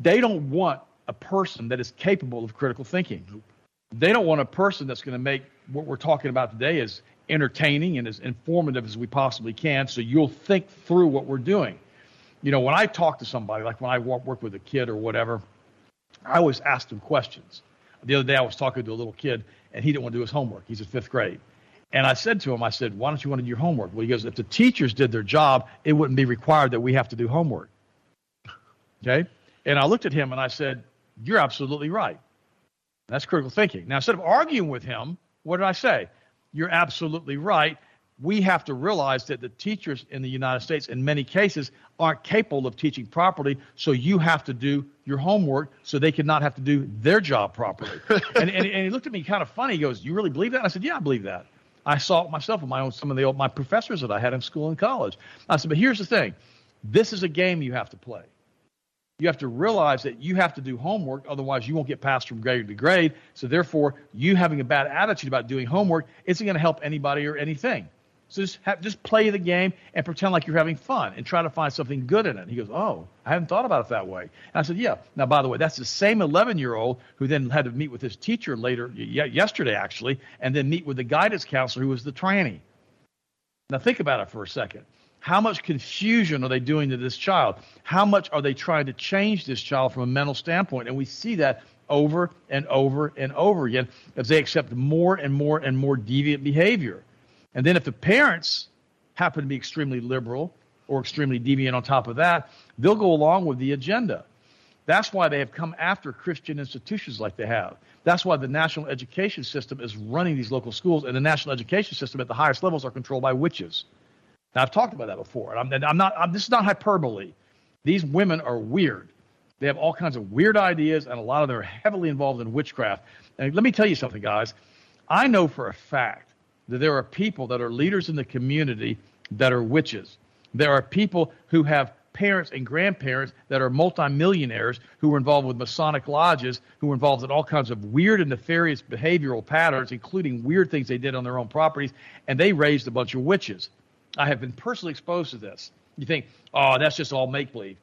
[0.00, 3.42] They don't want a person that is capable of critical thinking.
[3.92, 7.02] They don't want a person that's going to make what we're talking about today as
[7.28, 11.78] entertaining and as informative as we possibly can so you'll think through what we're doing.
[12.42, 14.96] You know, when I talk to somebody, like when I work with a kid or
[14.96, 15.42] whatever,
[16.24, 17.62] I always ask them questions.
[18.02, 20.18] The other day I was talking to a little kid and he didn't want to
[20.18, 20.64] do his homework.
[20.66, 21.40] He's in fifth grade.
[21.92, 23.92] And I said to him, I said, why don't you want to do your homework?
[23.92, 26.92] Well, he goes, if the teachers did their job, it wouldn't be required that we
[26.94, 27.68] have to do homework.
[29.02, 29.28] Okay?
[29.66, 30.84] And I looked at him and I said,
[31.22, 32.18] you're absolutely right.
[33.10, 33.88] That's critical thinking.
[33.88, 36.08] Now, instead of arguing with him, what did I say?
[36.52, 37.76] You're absolutely right.
[38.22, 42.22] We have to realize that the teachers in the United States, in many cases, aren't
[42.22, 43.58] capable of teaching properly.
[43.74, 47.20] So you have to do your homework so they can not have to do their
[47.20, 47.98] job properly.
[48.08, 49.74] and, and, and he looked at me kind of funny.
[49.74, 51.46] He goes, "You really believe that?" I said, "Yeah, I believe that."
[51.86, 54.20] I saw it myself with my own some of the old, my professors that I
[54.20, 55.18] had in school and college.
[55.48, 56.34] I said, "But here's the thing:
[56.84, 58.22] this is a game you have to play."
[59.20, 62.28] You have to realize that you have to do homework, otherwise you won't get passed
[62.28, 63.14] from grade to grade.
[63.34, 67.26] So therefore, you having a bad attitude about doing homework isn't going to help anybody
[67.26, 67.88] or anything.
[68.28, 71.42] So just have, just play the game and pretend like you're having fun and try
[71.42, 72.48] to find something good in it.
[72.48, 75.26] He goes, "Oh, I hadn't thought about it that way." And I said, "Yeah." Now,
[75.26, 78.56] by the way, that's the same 11-year-old who then had to meet with his teacher
[78.56, 82.60] later, yesterday actually, and then meet with the guidance counselor who was the tranny.
[83.68, 84.84] Now think about it for a second.
[85.20, 87.56] How much confusion are they doing to this child?
[87.82, 90.88] How much are they trying to change this child from a mental standpoint?
[90.88, 95.32] And we see that over and over and over again as they accept more and
[95.32, 97.02] more and more deviant behavior.
[97.54, 98.68] And then if the parents
[99.14, 100.54] happen to be extremely liberal
[100.88, 104.24] or extremely deviant on top of that, they'll go along with the agenda.
[104.86, 107.76] That's why they have come after Christian institutions like they have.
[108.02, 111.94] That's why the national education system is running these local schools, and the national education
[111.94, 113.84] system at the highest levels are controlled by witches.
[114.54, 115.56] Now, I've talked about that before.
[115.56, 117.32] I'm, I'm not, I'm, this is not hyperbole.
[117.84, 119.08] These women are weird.
[119.60, 122.40] They have all kinds of weird ideas, and a lot of them are heavily involved
[122.40, 123.04] in witchcraft.
[123.38, 124.54] And let me tell you something, guys.
[125.08, 126.32] I know for a fact
[126.68, 128.96] that there are people that are leaders in the community
[129.32, 130.18] that are witches.
[130.54, 135.56] There are people who have parents and grandparents that are multimillionaires who were involved with
[135.56, 140.42] Masonic lodges, who were involved in all kinds of weird and nefarious behavioral patterns, including
[140.42, 141.92] weird things they did on their own properties,
[142.26, 143.70] and they raised a bunch of witches.
[144.16, 145.70] I have been personally exposed to this.
[145.96, 147.76] You think, oh, that's just all make believe.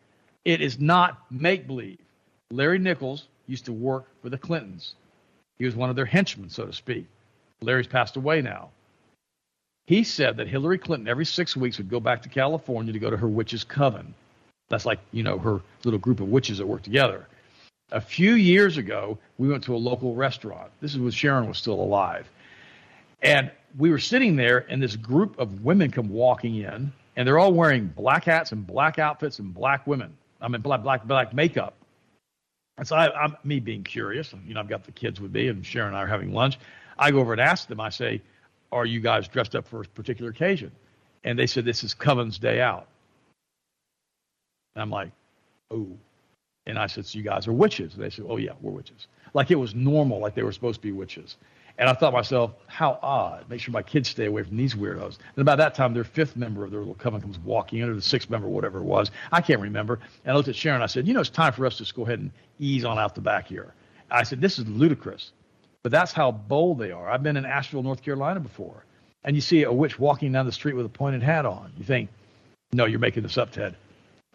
[0.45, 1.99] It is not make believe.
[2.51, 4.95] Larry Nichols used to work for the Clintons.
[5.57, 7.05] He was one of their henchmen, so to speak.
[7.61, 8.69] Larry's passed away now.
[9.87, 13.09] He said that Hillary Clinton every six weeks would go back to California to go
[13.09, 14.13] to her witches' coven.
[14.69, 17.25] That's like, you know, her little group of witches that work together.
[17.91, 20.71] A few years ago, we went to a local restaurant.
[20.81, 22.29] This is when Sharon was still alive.
[23.21, 27.39] And we were sitting there, and this group of women come walking in, and they're
[27.39, 30.15] all wearing black hats and black outfits and black women.
[30.39, 31.73] I mean, black, black, black makeup.
[32.77, 34.33] And so I, am me being curious.
[34.45, 36.59] You know, I've got the kids with me, and Sharon and I are having lunch.
[36.99, 37.79] I go over and ask them.
[37.79, 38.21] I say,
[38.71, 40.71] "Are you guys dressed up for a particular occasion?"
[41.23, 42.87] And they said, "This is Coven's Day Out."
[44.75, 45.11] And I'm like,
[45.71, 45.87] "Oh."
[46.67, 49.07] And I said, "So you guys are witches?" And they said, "Oh yeah, we're witches."
[49.33, 51.37] like it was normal, like they were supposed to be witches.
[51.79, 53.47] And I thought myself, how odd.
[53.49, 55.17] Make sure my kids stay away from these weirdos.
[55.35, 57.93] And about that time, their fifth member of their little coven comes walking in, or
[57.93, 59.11] the sixth member, whatever it was.
[59.31, 59.99] I can't remember.
[60.25, 60.81] And I looked at Sharon.
[60.81, 62.97] I said, you know, it's time for us to just go ahead and ease on
[62.97, 63.73] out the back here.
[64.09, 65.31] I said, this is ludicrous.
[65.83, 67.09] But that's how bold they are.
[67.09, 68.83] I've been in Asheville, North Carolina before.
[69.23, 71.71] And you see a witch walking down the street with a pointed hat on.
[71.77, 72.09] You think,
[72.73, 73.75] no, you're making this up, Ted.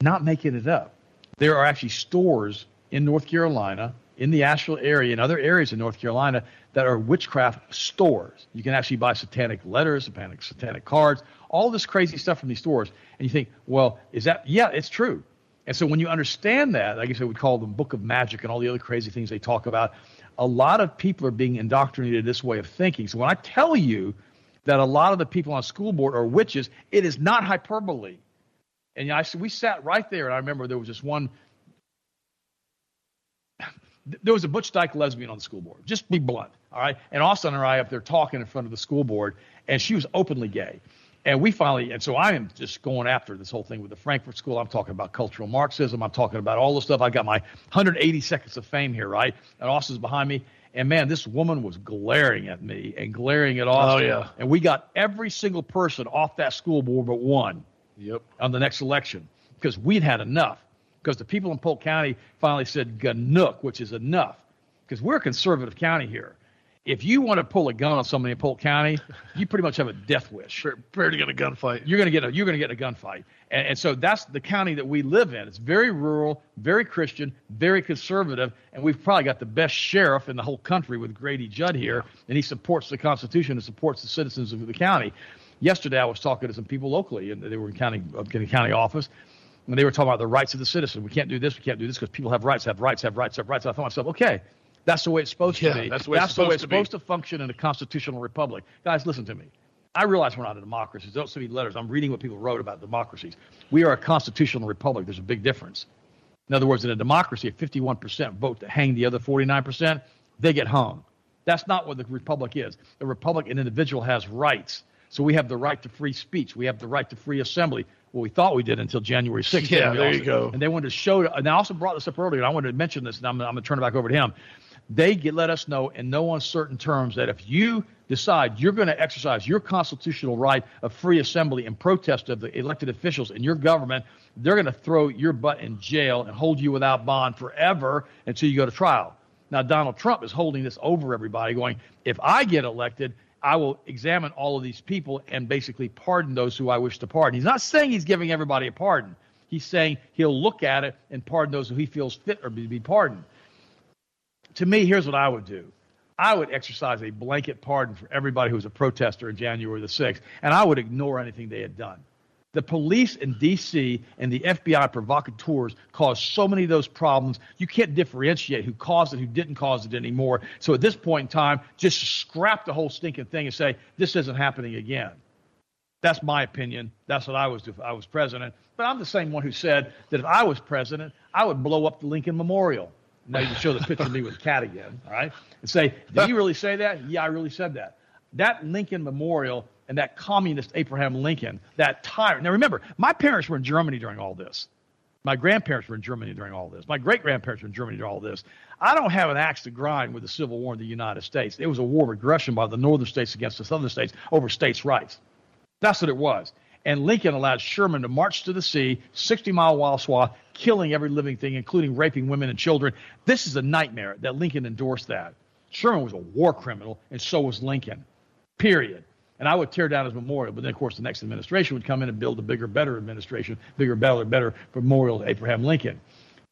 [0.01, 0.95] Not making it up.
[1.39, 5.79] There are actually stores in North Carolina, in the Asheville area, and other areas in
[5.79, 8.47] North Carolina that are witchcraft stores.
[8.55, 12.59] You can actually buy satanic letters, satanic satanic cards, all this crazy stuff from these
[12.59, 12.91] stores.
[13.19, 15.23] And you think, well, is that yeah, it's true.
[15.67, 18.51] And so when you understand that, I said, we call them book of magic and
[18.51, 19.93] all the other crazy things they talk about.
[20.39, 23.07] A lot of people are being indoctrinated this way of thinking.
[23.07, 24.15] So when I tell you
[24.65, 28.17] that a lot of the people on school board are witches, it is not hyperbole.
[28.97, 31.31] And I said, we sat right there, and I remember there was this one.
[34.23, 35.83] There was a Butch Dyke lesbian on the school board.
[35.87, 36.97] Just be blunt, all right.
[37.11, 39.37] And Austin and I up there talking in front of the school board,
[39.69, 40.81] and she was openly gay.
[41.25, 43.97] And we finally, and so I am just going after this whole thing with the
[43.97, 44.59] Frankfurt School.
[44.59, 46.03] I'm talking about cultural Marxism.
[46.03, 47.01] I'm talking about all the stuff.
[47.01, 49.35] I got my 180 seconds of fame here, right?
[49.61, 50.45] And Austin's behind me.
[50.75, 54.11] And man, this woman was glaring at me and glaring at Austin.
[54.11, 54.29] Oh, yeah.
[54.39, 57.63] And we got every single person off that school board but one.
[57.99, 58.23] Yep.
[58.41, 59.29] On the next election
[59.61, 60.59] because we'd had enough.
[61.03, 64.39] Because the people in Polk County finally said Ganook, which is enough.
[64.87, 66.35] Because we're a conservative county here
[66.85, 68.99] if you want to pull a gun on somebody in Polk County,
[69.37, 70.63] you pretty much have a death wish.
[70.63, 71.83] Prepare to get a gunfight.
[71.87, 74.41] You're going to get a you're to get a gunfight, and, and so that's the
[74.41, 75.47] county that we live in.
[75.47, 80.35] It's very rural, very Christian, very conservative, and we've probably got the best sheriff in
[80.35, 84.09] the whole country with Grady Judd here, and he supports the Constitution and supports the
[84.09, 85.13] citizens of the county.
[85.61, 88.41] Yesterday, I was talking to some people locally, and they were in county uh, in
[88.41, 89.09] the county office,
[89.69, 91.05] and they were talking about the rights of the citizen.
[91.05, 93.17] We can't do this, we can't do this because people have rights, have rights, have
[93.17, 93.67] rights, have rights.
[93.67, 94.43] I thought to myself, okay,
[94.85, 95.89] that's the way it's supposed yeah, to be.
[95.89, 97.55] That's the way that's it's, supposed, the way it's to, supposed to function in a
[97.55, 98.65] constitutional republic.
[98.85, 99.47] Guys, listen to me.
[99.95, 101.11] I realize we're not a democracy.
[101.13, 101.77] Don't send me letters.
[101.77, 103.37] I'm reading what people wrote about democracies.
[103.71, 105.05] We are a constitutional republic.
[105.05, 105.87] There's a big difference.
[106.49, 110.01] In other words, in a democracy, if 51% vote to hang the other 49%,
[110.41, 111.05] they get hung.
[111.45, 112.79] That's not what the republic is.
[112.99, 114.85] The republic, an individual has rights.
[115.11, 116.57] So we have the right to free speech.
[116.57, 117.85] We have the right to free assembly.
[118.13, 119.71] Well, we thought we did until January 6th.
[119.71, 120.51] Yeah, there also, you go.
[120.53, 122.69] And they wanted to show, and I also brought this up earlier, and I wanted
[122.69, 124.33] to mention this, and I'm, I'm going to turn it back over to him
[124.95, 128.89] they get, let us know in no uncertain terms that if you decide you're going
[128.89, 133.43] to exercise your constitutional right of free assembly and protest of the elected officials in
[133.43, 134.05] your government,
[134.39, 138.49] they're going to throw your butt in jail and hold you without bond forever until
[138.49, 139.17] you go to trial.
[139.51, 143.81] Now, Donald Trump is holding this over everybody, going, if I get elected, I will
[143.87, 147.35] examine all of these people and basically pardon those who I wish to pardon.
[147.35, 149.17] He's not saying he's giving everybody a pardon.
[149.49, 152.81] He's saying he'll look at it and pardon those who he feels fit or be
[152.81, 153.25] pardoned
[154.55, 155.71] to me, here's what I would do.
[156.19, 159.87] I would exercise a blanket pardon for everybody who was a protester in January the
[159.87, 162.03] 6th, and I would ignore anything they had done.
[162.53, 164.03] The police in D.C.
[164.19, 167.41] and the FBI provocateurs caused so many of those problems.
[167.57, 170.43] You can't differentiate who caused it, who didn't cause it anymore.
[170.59, 174.17] So at this point in time, just scrap the whole stinking thing and say, this
[174.17, 175.13] isn't happening again.
[176.03, 176.93] That's my opinion.
[177.07, 178.55] That's what I was if I was president.
[178.77, 181.87] But I'm the same one who said that if I was president, I would blow
[181.87, 182.93] up the Lincoln Memorial.
[183.29, 185.33] Now you show the picture of me with cat again, all right?
[185.61, 187.09] And say, did he really say that?
[187.09, 187.99] Yeah, I really said that.
[188.35, 192.45] That Lincoln Memorial and that communist Abraham Lincoln, that tyrant.
[192.45, 194.69] Now remember, my parents were in Germany during all this.
[195.25, 196.89] My grandparents were in Germany during all this.
[196.89, 198.43] My great grandparents were in Germany during all this.
[198.81, 201.57] I don't have an axe to grind with the Civil War in the United States.
[201.61, 204.49] It was a war of aggression by the northern states against the southern states over
[204.49, 205.21] states' rights.
[205.81, 206.53] That's what it was.
[206.85, 211.09] And Lincoln allowed Sherman to march to the sea, 60 mile wide swath, killing every
[211.09, 212.93] living thing, including raping women and children.
[213.25, 215.35] This is a nightmare that Lincoln endorsed that.
[215.71, 218.05] Sherman was a war criminal, and so was Lincoln.
[218.59, 219.05] Period.
[219.39, 221.85] And I would tear down his memorial, but then of course the next administration would
[221.85, 226.01] come in and build a bigger, better administration, bigger, better, better memorial to Abraham Lincoln.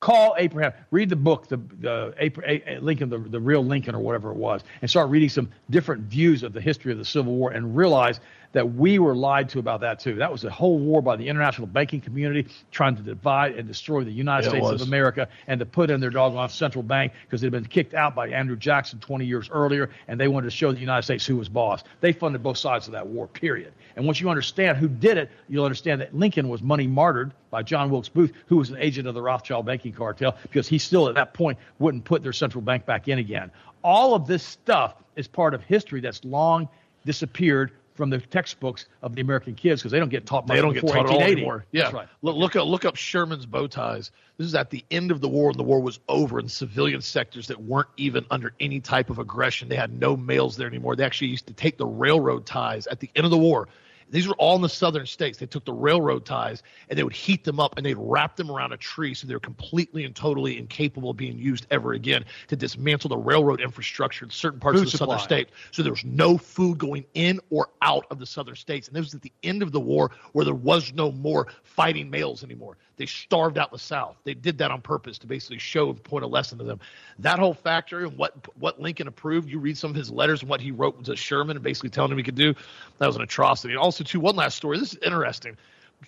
[0.00, 0.72] Call Abraham.
[0.90, 4.90] Read the book, the, the Lincoln, the, the real Lincoln, or whatever it was, and
[4.90, 8.18] start reading some different views of the history of the Civil War, and realize
[8.52, 10.16] that we were lied to about that too.
[10.16, 14.02] That was a whole war by the international banking community trying to divide and destroy
[14.02, 17.40] the United Yeah, States of America and to put in their doggone central bank because
[17.40, 20.72] they'd been kicked out by Andrew Jackson 20 years earlier, and they wanted to show
[20.72, 21.84] the United States who was boss.
[22.00, 23.72] They funded both sides of that war, period.
[23.96, 27.62] And once you understand who did it, you'll understand that Lincoln was money martyred by
[27.62, 31.08] John Wilkes Booth, who was an agent of the Rothschild banking cartel, because he still
[31.08, 33.50] at that point wouldn't put their central bank back in again.
[33.82, 36.68] All of this stuff is part of history that's long
[37.04, 40.62] disappeared from the textbooks of the American kids because they don't get taught much they
[40.62, 41.32] don't get taught at all 1880.
[41.42, 41.66] anymore.
[41.70, 42.08] Yeah, That's right.
[42.22, 44.10] look, look up look up Sherman's bow ties.
[44.38, 47.02] This is at the end of the war, and the war was over in civilian
[47.02, 49.68] sectors that weren't even under any type of aggression.
[49.68, 50.96] They had no males there anymore.
[50.96, 53.68] They actually used to take the railroad ties at the end of the war.
[54.10, 55.38] These were all in the southern states.
[55.38, 58.50] They took the railroad ties and they would heat them up and they'd wrap them
[58.50, 62.56] around a tree so they're completely and totally incapable of being used ever again to
[62.56, 65.24] dismantle the railroad infrastructure in certain parts Food of the southern supply.
[65.38, 65.48] state.
[65.70, 68.88] So there was no food going in or out of the southern states.
[68.88, 72.10] And this was at the end of the war where there was no more fighting
[72.10, 72.76] males anymore.
[73.00, 74.18] They starved out the South.
[74.24, 76.80] They did that on purpose to basically show and point a lesson to them.
[77.20, 80.50] That whole factory and what what Lincoln approved, you read some of his letters and
[80.50, 82.54] what he wrote to Sherman and basically telling him he could do,
[82.98, 83.72] that was an atrocity.
[83.72, 84.78] And also, too, one last story.
[84.78, 85.56] This is interesting.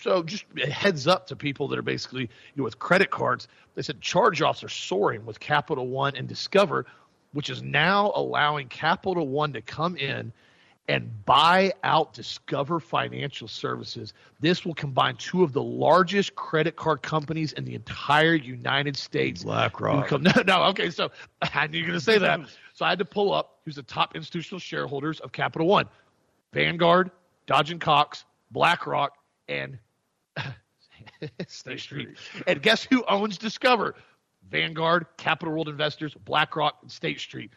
[0.01, 3.49] So just heads up to people that are basically you know with credit cards.
[3.75, 6.85] They said charge offs are soaring with Capital One and Discover,
[7.33, 10.31] which is now allowing Capital One to come in
[10.89, 14.13] and buy out Discover Financial Services.
[14.41, 19.45] This will combine two of the largest credit card companies in the entire United States.
[19.45, 20.09] BlackRock.
[20.09, 20.91] Come- No, no, okay.
[20.91, 21.11] So
[21.55, 22.41] I knew you were going to say that.
[22.75, 25.87] So I had to pull up who's the top institutional shareholders of Capital One
[26.55, 27.11] Vanguard,
[27.47, 29.13] Dodge and Cox, BlackRock,
[29.47, 29.79] and
[31.47, 32.09] State Street.
[32.47, 33.95] And guess who owns Discover?
[34.51, 37.51] Vanguard, Capital World Investors, BlackRock, and State Street.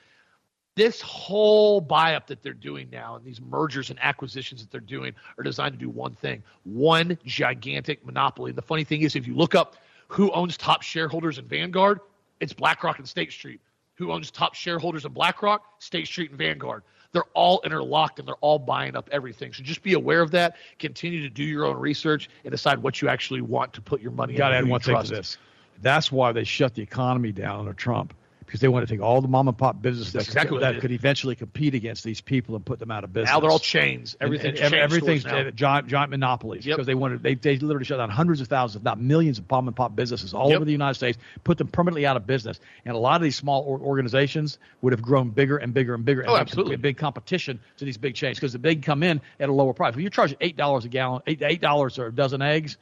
[0.75, 4.81] This whole buy up that they're doing now and these mergers and acquisitions that they're
[4.81, 8.51] doing are designed to do one thing one gigantic monopoly.
[8.51, 9.77] And the funny thing is, if you look up
[10.09, 12.01] who owns top shareholders in Vanguard,
[12.41, 13.61] it's BlackRock and State Street.
[13.95, 15.63] Who owns top shareholders in BlackRock?
[15.79, 16.83] State Street and Vanguard.
[17.13, 19.53] They're all interlocked and they're all buying up everything.
[19.53, 20.57] So just be aware of that.
[20.79, 24.11] Continue to do your own research and decide what you actually want to put your
[24.11, 24.37] money in.
[24.37, 25.37] Got to add you one thing to this.
[25.81, 28.13] That's why they shut the economy down under Trump
[28.45, 30.91] because they want to take all the mom and pop businesses That's exactly that could
[30.91, 33.31] eventually compete against these people and put them out of business.
[33.31, 34.15] Now they're all chains.
[34.21, 35.23] Everything's And- and everything's
[35.55, 36.75] giant giant monopolies Yep.
[36.77, 39.49] because they wanted they, they literally shut down hundreds of thousands, if not millions of
[39.49, 40.55] mom and pop businesses all Yep.
[40.57, 42.59] over the United States, put them permanently out of business.
[42.85, 46.21] And a lot of these small organizations would have grown bigger and bigger and bigger.
[46.21, 46.75] and Oh, absolutely.
[46.75, 49.73] A big competition to these big chains because they can come in at a lower
[49.73, 49.93] price.
[49.95, 52.77] If you're charging eight dollars a gallon, eight eight dollars or a dozen eggs.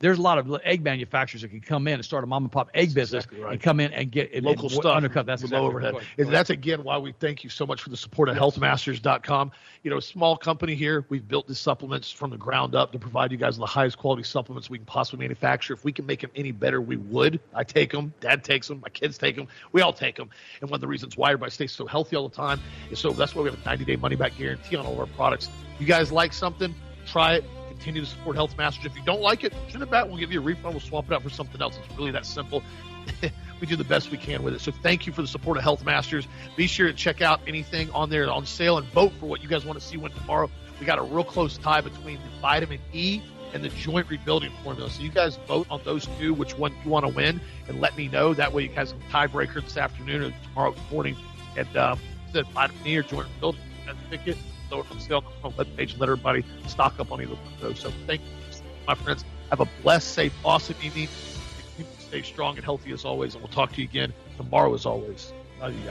[0.00, 2.52] There's a lot of egg manufacturers that can come in and start a mom and
[2.52, 3.52] pop egg business exactly right.
[3.54, 5.26] and come in and get local and stuff undercut.
[5.26, 5.94] That's with exactly low overhead.
[5.94, 6.22] Go.
[6.22, 9.50] And that's again why we thank you so much for the support of healthmasters.com.
[9.82, 12.98] You know, a small company here, we've built these supplements from the ground up to
[12.98, 15.74] provide you guys the highest quality supplements we can possibly manufacture.
[15.74, 17.40] If we can make them any better, we would.
[17.54, 20.30] I take them, dad takes them, my kids take them, we all take them.
[20.60, 22.60] And one of the reasons why everybody stays so healthy all the time
[22.90, 25.00] is so that's why we have a 90 day money back guarantee on all of
[25.00, 25.48] our products.
[25.78, 26.74] You guys like something,
[27.06, 27.44] try it.
[27.78, 28.86] Continue to support Health Masters.
[28.86, 30.06] If you don't like it, send it back.
[30.06, 30.74] We'll give you a refund.
[30.74, 31.78] We'll swap it out for something else.
[31.78, 32.62] It's really that simple.
[33.60, 34.60] we do the best we can with it.
[34.60, 36.26] So thank you for the support of Health Masters.
[36.56, 39.48] Be sure to check out anything on there on sale and vote for what you
[39.48, 40.50] guys want to see when tomorrow.
[40.80, 43.22] We got a real close tie between the vitamin E
[43.52, 44.90] and the joint rebuilding formula.
[44.90, 47.96] So you guys vote on those two, which one you want to win, and let
[47.96, 48.34] me know.
[48.34, 51.16] That way you guys have can tiebreaker this afternoon or tomorrow morning
[51.56, 51.96] at uh,
[52.32, 53.62] the vitamin E or joint rebuilding.
[53.80, 54.36] You guys pick it,
[54.68, 57.60] throw it on sale on the webpage, let everybody stock up on either one of
[57.60, 57.80] those.
[57.80, 59.24] So thank you, my friends.
[59.50, 61.08] Have a blessed, safe, awesome evening.
[61.98, 65.32] Stay strong and healthy as always, and we'll talk to you again tomorrow as always.
[65.62, 65.90] Oh, you